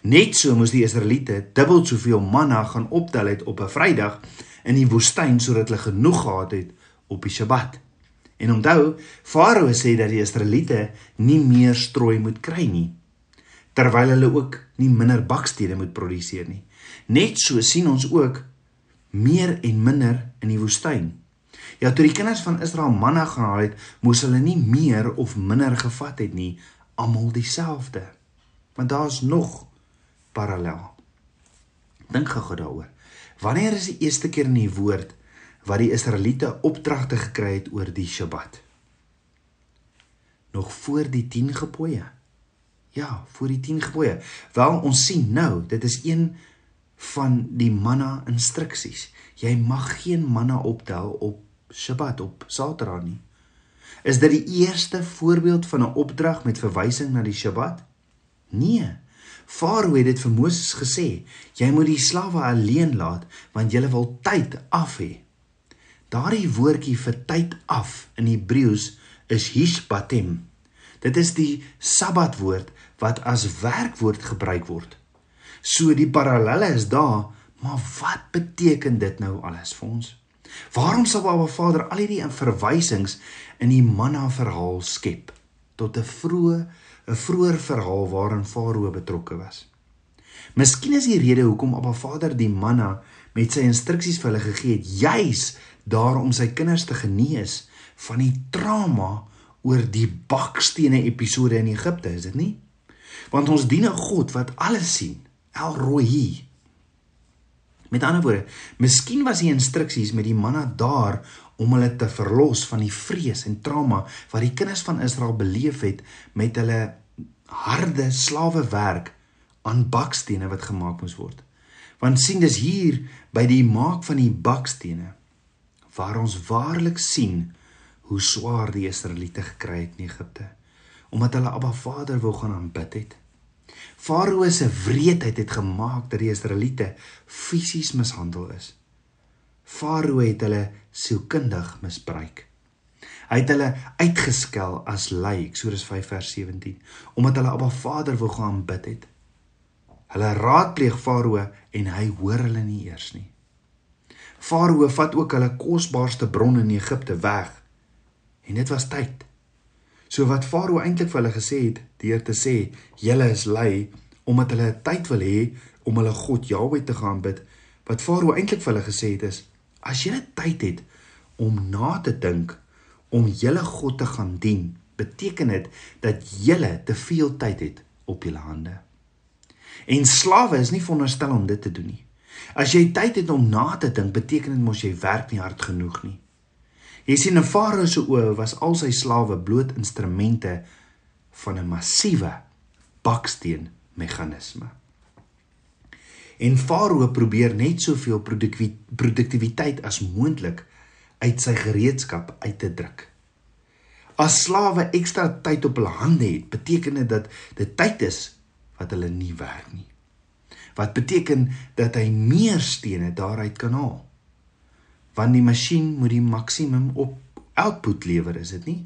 Net 0.02 0.36
so 0.36 0.54
moes 0.54 0.74
die 0.74 0.84
Israeliete 0.84 1.40
dubbel 1.56 1.84
soveel 1.86 2.20
manna 2.20 2.62
gaan 2.64 2.90
optel 2.90 3.32
het 3.32 3.42
op 3.42 3.60
'n 3.60 3.68
Vrydag 3.68 4.20
in 4.64 4.74
die 4.74 4.88
woestyn 4.88 5.40
sodat 5.40 5.68
hulle 5.68 5.80
genoeg 5.80 6.22
gehad 6.22 6.50
het 6.50 6.70
op 7.06 7.22
die 7.22 7.32
Sabbat. 7.32 7.80
En 8.36 8.52
onthou, 8.52 8.94
Farao 9.22 9.72
sê 9.72 9.96
dat 9.96 10.08
die 10.08 10.20
Israeliete 10.20 10.90
nie 11.16 11.40
meer 11.40 11.74
strooi 11.74 12.18
moet 12.18 12.40
kry 12.40 12.66
nie 12.66 12.94
terwyl 13.74 14.14
hulle 14.14 14.30
ook 14.30 14.58
nie 14.78 14.88
minder 14.88 15.22
bakstene 15.26 15.76
moet 15.78 15.92
produseer 15.94 16.46
nie. 16.48 16.62
Net 17.10 17.40
so 17.42 17.60
sien 17.60 17.88
ons 17.90 18.06
ook 18.10 18.40
meer 19.10 19.58
en 19.66 19.82
minder 19.82 20.20
in 20.42 20.52
die 20.52 20.60
woestyn. 20.60 21.10
Ja, 21.78 21.92
toe 21.92 22.06
die 22.06 22.14
kinders 22.14 22.42
van 22.42 22.60
Israel 22.62 22.92
manna 22.92 23.24
gehaal 23.24 23.66
het, 23.66 23.78
moes 24.00 24.22
hulle 24.26 24.38
nie 24.38 24.56
meer 24.58 25.12
of 25.14 25.36
minder 25.36 25.76
gevat 25.76 26.18
het 26.18 26.34
nie, 26.34 26.58
almal 26.94 27.32
dieselfde. 27.32 28.02
Want 28.74 28.88
daar's 28.88 29.20
nog 29.20 29.66
parallel. 30.32 30.94
Dink 32.10 32.28
gou 32.28 32.56
daaroor. 32.56 32.88
Wanneer 33.40 33.72
is 33.72 33.90
die 33.90 33.98
eerste 34.06 34.28
keer 34.28 34.46
in 34.50 34.58
die 34.58 34.70
woord 34.70 35.14
wat 35.64 35.80
die 35.80 35.92
Israeliete 35.96 36.58
opdragte 36.62 37.16
gekry 37.16 37.54
het 37.58 37.70
oor 37.72 37.90
die 37.92 38.06
Sabbat? 38.06 38.60
Nog 40.54 40.72
voor 40.72 41.10
die 41.10 41.26
10 41.28 41.54
gebooie. 41.54 42.04
Ja, 42.94 43.24
voor 43.28 43.48
die 43.48 43.60
10 43.60 43.80
gebooie. 43.82 44.20
Wel, 44.52 44.78
ons 44.86 45.06
sien 45.06 45.32
nou, 45.32 45.64
dit 45.66 45.84
is 45.84 46.00
een 46.04 46.36
van 46.96 47.40
die 47.50 47.72
manna 47.72 48.22
instruksies. 48.30 49.08
Jy 49.34 49.56
mag 49.58 49.88
geen 50.02 50.22
manna 50.30 50.60
optel 50.62 51.10
op 51.10 51.40
Sabbat 51.74 52.20
op 52.22 52.44
Saterdag 52.46 53.02
nie. 53.02 53.20
Is 54.06 54.20
dit 54.22 54.30
die 54.30 54.60
eerste 54.62 55.02
voorbeeld 55.02 55.66
van 55.66 55.80
'n 55.80 55.94
opdrag 55.94 56.44
met 56.44 56.58
verwysing 56.58 57.12
na 57.12 57.22
die 57.22 57.34
Sabbat? 57.34 57.82
Nee. 58.48 58.96
Farao 59.46 59.94
het 59.94 60.04
dit 60.04 60.20
vir 60.20 60.30
Moses 60.30 60.72
gesê, 60.74 61.24
jy 61.54 61.70
moet 61.70 61.86
die 61.86 61.98
slawe 61.98 62.42
alleen 62.42 62.96
laat 62.96 63.26
want 63.52 63.72
jy 63.72 63.88
wil 63.90 64.18
tyd 64.22 64.58
af 64.68 64.98
hê. 64.98 65.20
Daardie 66.08 66.48
woordjie 66.48 66.98
vir 66.98 67.24
tyd 67.26 67.56
af 67.66 68.08
in 68.14 68.26
Hebreëus 68.26 68.98
is 69.26 69.48
hishbatem. 69.48 70.46
Dit 71.00 71.16
is 71.16 71.34
die 71.34 71.62
Sabbatwoord 71.78 72.70
wat 72.98 73.20
as 73.24 73.60
werkwoord 73.60 74.22
gebruik 74.22 74.66
word. 74.66 74.96
So 75.60 75.94
die 75.94 76.10
parallelle 76.10 76.74
is 76.74 76.88
daar, 76.88 77.32
maar 77.60 77.80
wat 78.00 78.30
beteken 78.30 78.98
dit 78.98 79.18
nou 79.18 79.42
alles 79.42 79.74
vir 79.74 79.88
ons? 79.88 80.23
Waarom 80.72 81.06
sal 81.06 81.22
Baba 81.22 81.46
Vader 81.46 81.88
al 81.88 81.98
hierdie 81.98 82.24
verwysings 82.28 83.18
in 83.58 83.68
die 83.68 83.82
manna 83.82 84.28
verhaal 84.30 84.82
skep 84.82 85.32
tot 85.76 85.96
'n 85.96 86.04
vroeë 86.04 86.58
'n 87.06 87.16
vroeër 87.26 87.58
verhaal 87.58 88.08
waarin 88.08 88.44
Farao 88.44 88.90
betrokke 88.90 89.36
was? 89.36 89.66
Miskien 90.54 90.92
is 90.92 91.08
die 91.10 91.18
rede 91.18 91.42
hoekom 91.42 91.74
Abba 91.74 91.92
Vader 91.92 92.36
die 92.36 92.48
manna 92.48 93.02
met 93.34 93.52
sy 93.52 93.64
instruksies 93.66 94.20
vir 94.22 94.30
hulle 94.30 94.42
gegee 94.44 94.76
het, 94.76 94.86
juis 95.00 95.56
daarom 95.84 96.32
sy 96.32 96.52
kinders 96.56 96.84
te 96.84 96.94
genees 96.94 97.64
van 98.06 98.22
die 98.22 98.32
trauma 98.54 99.24
oor 99.64 99.82
die 99.90 100.06
bakstene 100.06 101.02
episode 101.08 101.58
in 101.58 101.72
Egipte, 101.72 102.12
is 102.12 102.28
dit 102.28 102.36
nie? 102.38 102.52
Want 103.32 103.48
ons 103.48 103.66
dien 103.66 103.86
'n 103.86 103.96
God 103.96 104.32
wat 104.32 104.52
alles 104.56 104.96
sien, 104.96 105.24
El 105.52 105.74
Roi. 105.74 106.43
Met 107.92 108.02
ander 108.02 108.22
woorde, 108.22 108.44
miskien 108.80 109.24
was 109.26 109.42
die 109.44 109.52
instruksies 109.52 110.12
met 110.12 110.24
die 110.24 110.36
manna 110.36 110.64
daar 110.76 111.20
om 111.56 111.74
hulle 111.76 111.92
te 111.96 112.08
verlos 112.10 112.64
van 112.66 112.82
die 112.82 112.92
vrees 112.92 113.44
en 113.48 113.60
trauma 113.62 114.04
wat 114.32 114.42
die 114.42 114.54
kinders 114.56 114.82
van 114.86 115.02
Israel 115.04 115.36
beleef 115.38 115.84
het 115.86 116.02
met 116.32 116.56
hulle 116.58 116.80
harde 117.64 118.08
slawewerk 118.10 119.12
aan 119.62 119.88
bakstene 119.88 120.48
wat 120.50 120.66
gemaak 120.66 121.04
moes 121.04 121.16
word. 121.20 121.38
Want 122.02 122.20
sien 122.20 122.42
dis 122.42 122.58
hier 122.60 122.98
by 123.32 123.46
die 123.48 123.62
maak 123.64 124.02
van 124.04 124.18
die 124.20 124.32
bakstene 124.32 125.14
waar 125.94 126.18
ons 126.18 126.34
waarlik 126.48 126.98
sien 126.98 127.52
hoe 128.10 128.20
swaar 128.20 128.72
die 128.74 128.88
Israeliete 128.90 129.44
gekry 129.54 129.84
het 129.86 129.98
in 129.98 130.08
Egipte 130.10 130.50
omdat 131.14 131.36
hulle 131.38 131.52
Abba 131.54 131.70
Vader 131.70 132.18
wou 132.18 132.32
gaan 132.34 132.56
aanbid 132.56 132.94
het. 132.98 133.12
Farao 134.04 134.50
se 134.50 134.68
wreedheid 134.84 135.36
het 135.36 135.50
gemaak 135.50 136.10
dat 136.10 136.20
die 136.20 136.28
Israeliete 136.28 136.90
fisies 137.24 137.94
mishandel 137.96 138.50
is. 138.52 138.74
Farao 139.64 140.18
het 140.20 140.42
hulle 140.44 140.64
sielkundig 140.90 141.70
misbruik. 141.80 142.42
Hy 143.30 143.38
het 143.40 143.52
hulle 143.54 143.70
uitgeskel 143.96 144.82
as 144.90 145.08
lui, 145.08 145.46
Eksodus 145.46 145.86
5 145.88 146.12
vers 146.12 146.34
17, 146.36 146.76
omdat 147.16 147.40
hulle 147.40 147.54
Abba 147.56 147.70
Vader 147.72 148.20
wou 148.20 148.28
gaan 148.34 148.60
bid 148.68 148.90
het. 148.92 149.06
Hulle 150.12 150.32
raadpleeg 150.36 151.00
Farao 151.00 151.40
en 151.40 151.92
hy 151.96 152.06
hoor 152.20 152.44
hulle 152.44 152.64
nie 152.66 152.82
eers 152.90 153.14
nie. 153.16 153.30
Farao 154.36 154.84
vat 154.98 155.16
ook 155.16 155.38
hulle 155.38 155.54
kosbaarste 155.56 156.28
bron 156.28 156.60
in 156.60 156.76
Egipte 156.76 157.16
weg. 157.24 157.48
En 158.44 158.60
dit 158.60 158.68
was 158.68 158.90
tyd. 158.92 159.24
So 160.14 160.28
wat 160.30 160.44
Farao 160.46 160.78
eintlik 160.78 161.08
vir 161.10 161.18
hulle 161.18 161.34
gesê 161.34 161.56
het, 161.64 161.80
deur 161.98 162.20
te 162.22 162.34
sê, 162.38 162.70
"Julle 163.02 163.30
is 163.30 163.44
lui," 163.44 163.90
omdat 164.24 164.50
hulle 164.50 164.80
tyd 164.82 165.08
wil 165.08 165.22
hê 165.26 165.52
om 165.82 165.96
hulle 165.96 166.12
God 166.12 166.46
Jahwe 166.46 166.84
te 166.84 166.94
gaan 166.94 167.20
bid, 167.20 167.42
wat 167.86 168.02
Farao 168.02 168.34
eintlik 168.34 168.62
vir 168.62 168.72
hulle 168.72 168.84
gesê 168.86 169.10
het 169.12 169.22
is, 169.22 169.50
"As 169.80 170.04
julle 170.04 170.22
tyd 170.34 170.60
het 170.62 170.82
om 171.36 171.68
na 171.70 171.98
te 171.98 172.18
dink 172.18 172.58
om 173.08 173.26
julle 173.26 173.64
God 173.64 173.98
te 173.98 174.06
gaan 174.06 174.36
dien, 174.38 174.76
beteken 174.96 175.48
dit 175.48 175.68
dat 176.00 176.44
julle 176.44 176.82
te 176.84 176.94
veel 176.94 177.36
tyd 177.36 177.60
het 177.60 177.82
op 178.04 178.22
julle 178.22 178.38
hande." 178.38 178.78
En 179.86 180.06
slawe 180.06 180.58
is 180.58 180.70
nie 180.70 180.82
veronderstel 180.82 181.30
om 181.30 181.46
dit 181.46 181.62
te 181.62 181.72
doen 181.72 181.86
nie. 181.86 182.04
As 182.54 182.72
jy 182.72 182.92
tyd 182.92 183.16
het 183.16 183.30
om 183.30 183.48
na 183.48 183.76
te 183.76 183.92
dink, 183.92 184.12
beteken 184.12 184.52
dit 184.52 184.62
mos 184.62 184.80
jy 184.80 184.94
werk 185.00 185.30
nie 185.30 185.40
hard 185.40 185.62
genoeg 185.62 186.02
nie. 186.02 186.20
Jy 187.04 187.16
sien 187.20 187.38
'n 187.38 187.44
farao 187.44 187.86
se 187.86 188.00
oë 188.00 188.34
was 188.34 188.54
al 188.60 188.74
sy 188.74 188.90
slawe 188.90 189.36
bloot 189.38 189.76
instrumente 189.76 190.64
van 191.30 191.58
'n 191.58 191.68
massiewe 191.68 192.32
baksteen 193.02 193.68
meganisme. 193.94 194.68
En 196.38 196.56
farao 196.58 197.10
probeer 197.10 197.54
net 197.54 197.82
soveel 197.82 198.20
produktiwiteit 198.96 199.82
as 199.82 200.00
moontlik 200.00 200.64
uit 201.18 201.40
sy 201.40 201.54
gereedskap 201.54 202.36
uit 202.38 202.58
te 202.58 202.74
druk. 202.74 203.08
As 204.16 204.42
slawe 204.42 204.88
ekstra 204.94 205.28
tyd 205.42 205.64
op 205.64 205.76
hulle 205.76 205.88
hande 205.88 206.24
het, 206.24 206.48
beteken 206.48 206.94
dit 206.94 207.08
dat 207.08 207.28
dit 207.58 207.76
tyd 207.76 208.02
is 208.02 208.38
wat 208.78 208.90
hulle 208.90 209.08
nie 209.08 209.34
werk 209.34 209.72
nie. 209.72 209.86
Wat 210.74 210.92
beteken 210.92 211.48
dat 211.74 211.94
hy 211.94 212.08
meer 212.10 212.60
stene 212.60 213.12
daaruit 213.12 213.58
kan 213.58 213.72
haal. 213.72 214.13
Want 215.14 215.36
die 215.36 215.44
masjien 215.44 215.94
moet 215.98 216.10
die 216.10 216.24
maksimum 216.24 216.90
op 216.94 217.16
output 217.54 218.04
lewer, 218.04 218.36
is 218.36 218.50
dit 218.56 218.66
nie? 218.66 218.80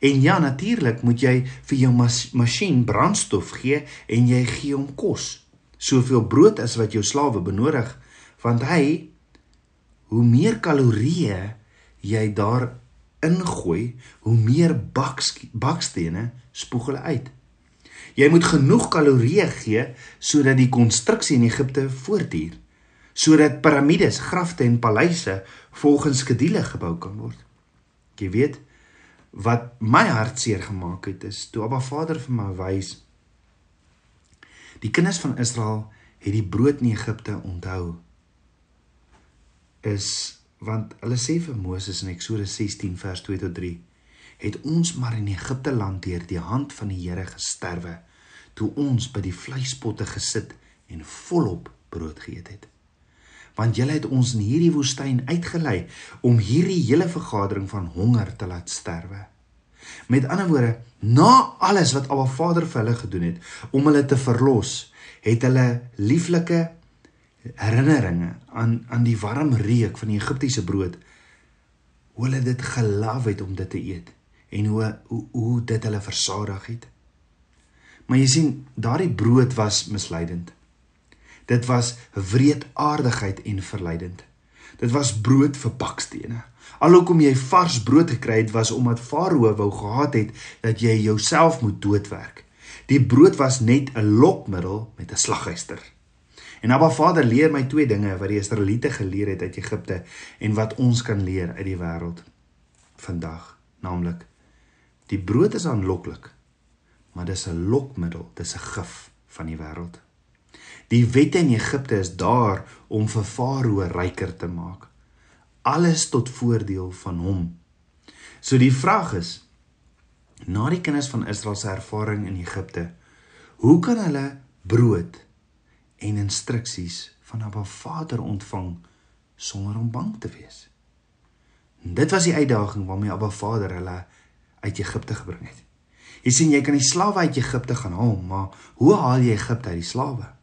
En 0.00 0.20
ja, 0.20 0.38
natuurlik 0.38 1.02
moet 1.02 1.22
jy 1.22 1.34
vir 1.70 1.78
jou 1.78 1.92
mas 1.94 2.28
masjien 2.36 2.84
brandstof 2.86 3.54
gee 3.60 3.82
en 4.06 4.28
jy 4.28 4.42
gee 4.46 4.74
hom 4.74 4.90
kos. 4.98 5.46
Soveel 5.78 6.24
brood 6.26 6.60
as 6.62 6.76
wat 6.78 6.94
jou 6.94 7.04
slawe 7.06 7.40
benodig, 7.42 7.90
want 8.42 8.66
hy 8.66 9.08
hoe 10.12 10.24
meer 10.24 10.58
kalorieë 10.64 11.40
jy 12.06 12.28
daar 12.34 12.70
ingooi, 13.24 13.96
hoe 14.26 14.36
meer 14.36 14.74
baks 14.74 15.34
bakstene 15.52 16.30
spoeg 16.54 16.90
hulle 16.90 17.02
uit. 17.02 17.26
Jy 18.18 18.28
moet 18.30 18.46
genoeg 18.46 18.88
kalorieë 18.90 19.48
gee 19.58 19.84
sodat 20.18 20.58
die 20.58 20.70
konstruksie 20.72 21.36
in 21.38 21.46
Egipte 21.46 21.88
voortduur, 21.90 22.54
sodat 23.18 23.58
piramides, 23.64 24.20
grafte 24.30 24.62
en 24.62 24.78
paleise 24.78 25.40
volgens 25.80 26.22
skedule 26.22 26.62
gebou 26.62 26.94
kan 27.02 27.16
word. 27.18 27.40
Jy 28.18 28.30
weet 28.34 28.60
wat 29.30 29.74
my 29.78 30.06
hart 30.08 30.40
seer 30.40 30.62
gemaak 30.62 31.06
het 31.06 31.24
is 31.28 31.48
toe 31.52 31.62
Abba 31.66 31.80
Vader 31.84 32.18
vir 32.20 32.34
my 32.34 32.48
wys 32.56 32.94
die 34.80 34.90
kinders 34.94 35.20
van 35.20 35.36
Israel 35.38 35.84
het 36.18 36.32
die 36.32 36.44
brood 36.44 36.80
in 36.80 36.92
Egipte 36.94 37.36
onthou 37.44 37.98
is 39.86 40.08
want 40.64 40.94
hulle 41.02 41.18
sê 41.20 41.38
vir 41.42 41.58
Moses 41.58 42.02
in 42.02 42.10
Eksodus 42.14 42.56
16 42.58 42.96
vers 42.98 43.22
2 43.26 43.42
tot 43.44 43.54
3 43.60 43.74
het 44.42 44.58
ons 44.62 44.94
maar 44.96 45.18
in 45.18 45.28
Egipte 45.30 45.74
land 45.74 46.02
deur 46.06 46.24
die 46.26 46.40
hand 46.40 46.72
van 46.72 46.90
die 46.94 47.02
Here 47.04 47.26
gesterwe 47.28 47.98
toe 48.58 48.72
ons 48.80 49.10
by 49.14 49.22
die 49.22 49.34
vleispotte 49.34 50.06
gesit 50.08 50.54
en 50.88 51.04
volop 51.04 51.68
brood 51.92 52.18
geëet 52.20 52.48
het. 52.50 52.66
Want 53.58 53.76
julle 53.76 53.96
het 53.98 54.06
ons 54.06 54.36
in 54.36 54.44
hierdie 54.46 54.72
woestyn 54.72 55.24
uitgelei 55.26 55.88
om 56.22 56.38
hierdie 56.38 56.80
hele 56.86 57.08
vergadering 57.10 57.66
van 57.70 57.90
honger 57.94 58.30
te 58.38 58.46
laat 58.46 58.70
sterwe. 58.70 59.24
Met 60.06 60.28
ander 60.30 60.48
woorde, 60.48 60.76
na 61.00 61.58
alles 61.58 61.92
wat 61.96 62.08
Abba 62.10 62.26
Vader 62.30 62.66
vir 62.66 62.82
hulle 62.82 62.96
gedoen 62.98 63.26
het 63.28 63.70
om 63.70 63.86
hulle 63.90 64.04
te 64.06 64.18
verlos, 64.18 64.92
het 65.26 65.42
hulle 65.46 65.66
lieflike 65.98 66.60
herinneringe 67.58 68.34
aan 68.52 68.84
aan 68.88 69.06
die 69.06 69.18
warm 69.18 69.54
reuk 69.54 69.98
van 69.98 70.12
die 70.12 70.18
Egiptiese 70.18 70.64
brood 70.64 70.98
hoe 72.18 72.26
hulle 72.26 72.42
dit 72.42 72.62
gelief 72.62 73.26
het 73.30 73.42
om 73.42 73.54
dit 73.54 73.70
te 73.70 73.78
eet 73.78 74.12
en 74.48 74.66
hoe 74.66 74.98
hoe, 75.06 75.24
hoe 75.32 75.64
dit 75.64 75.82
hulle 75.84 76.00
versadig 76.00 76.66
het. 76.66 76.86
Maar 78.06 78.18
jy 78.18 78.26
sien, 78.26 78.48
daardie 78.74 79.10
brood 79.12 79.54
was 79.54 79.86
misleidend. 79.92 80.52
Dit 81.48 81.66
was 81.66 81.96
wreedaardigheid 82.12 83.42
en 83.42 83.62
verleidend. 83.62 84.24
Dit 84.78 84.92
was 84.92 85.14
brood 85.20 85.56
vir 85.56 85.74
bakstene. 85.80 86.42
Alhoewel 86.78 87.24
jy 87.24 87.34
vars 87.48 87.80
brood 87.82 88.10
gekry 88.12 88.42
het 88.44 88.52
was 88.54 88.70
omdat 88.70 89.00
Farao 89.00 89.54
wou 89.56 89.70
gehad 89.72 90.14
het 90.14 90.30
dat 90.60 90.80
jy 90.84 90.94
jouself 91.00 91.60
moet 91.64 91.80
doodwerk. 91.82 92.44
Die 92.86 93.00
brood 93.00 93.36
was 93.36 93.60
net 93.60 93.90
'n 93.96 94.18
lokmiddel 94.20 94.92
met 94.96 95.12
'n 95.12 95.16
slaghuister. 95.16 95.80
En 96.60 96.70
Abba 96.70 96.90
Vader 96.90 97.24
leer 97.24 97.50
my 97.50 97.62
twee 97.62 97.86
dinge 97.86 98.16
wat 98.18 98.28
die 98.28 98.38
Israeliete 98.38 98.90
geleer 98.90 99.28
het 99.28 99.42
uit 99.42 99.56
Egipte 99.56 100.02
en 100.38 100.54
wat 100.54 100.74
ons 100.74 101.02
kan 101.02 101.22
leer 101.22 101.54
uit 101.56 101.64
die 101.64 101.76
wêreld 101.76 102.22
vandag, 102.96 103.58
naamlik 103.80 104.26
die 105.08 105.18
brood 105.18 105.54
is 105.54 105.66
aanloklik, 105.66 106.34
maar 107.12 107.24
dis 107.24 107.46
'n 107.46 107.68
lokmiddel, 107.68 108.30
dis 108.34 108.54
'n 108.54 108.58
gif 108.58 109.10
van 109.26 109.46
die 109.46 109.56
wêreld. 109.56 110.00
Die 110.88 111.04
wette 111.12 111.38
in 111.38 111.52
Egipte 111.52 111.98
is 112.00 112.14
daar 112.16 112.64
om 112.88 113.08
vir 113.08 113.24
Farao 113.24 113.84
ryker 113.92 114.32
te 114.36 114.48
maak. 114.48 114.86
Alles 115.68 116.06
tot 116.08 116.30
voordeel 116.32 116.90
van 117.02 117.18
hom. 117.20 117.42
So 118.40 118.56
die 118.56 118.72
vraag 118.72 119.12
is 119.18 119.32
na 120.46 120.70
die 120.72 120.80
kinders 120.80 121.10
van 121.12 121.26
Israel 121.28 121.58
se 121.58 121.68
ervaring 121.68 122.24
in 122.30 122.38
Egipte, 122.40 122.92
hoe 123.60 123.78
kan 123.84 123.98
hulle 123.98 124.38
brood 124.62 125.18
en 125.98 126.16
instruksies 126.16 127.18
van 127.28 127.42
'n 127.42 127.64
Vader 127.64 128.22
ontvang 128.22 128.76
sonder 129.36 129.76
om 129.76 129.90
bang 129.90 130.14
te 130.20 130.28
wees? 130.28 130.70
En 131.82 131.94
dit 131.94 132.10
was 132.10 132.24
die 132.24 132.34
uitdaging 132.34 132.86
waarmee 132.86 133.12
Abba 133.12 133.30
Vader 133.30 133.74
hulle 133.74 134.04
uit 134.60 134.78
Egipte 134.78 135.14
gebring 135.14 135.48
het. 135.48 135.64
Jy 136.22 136.30
sien 136.30 136.50
jy 136.50 136.60
kan 136.60 136.74
die 136.74 136.88
slawe 136.88 137.18
uit 137.18 137.36
Egipte 137.36 137.74
gaan 137.74 137.92
haal, 137.92 138.16
maar 138.16 138.48
hoe 138.74 138.94
haal 138.94 139.20
jy 139.20 139.32
Egipte 139.32 139.68
uit 139.68 139.80
die 139.80 139.90
slawe? 139.90 140.37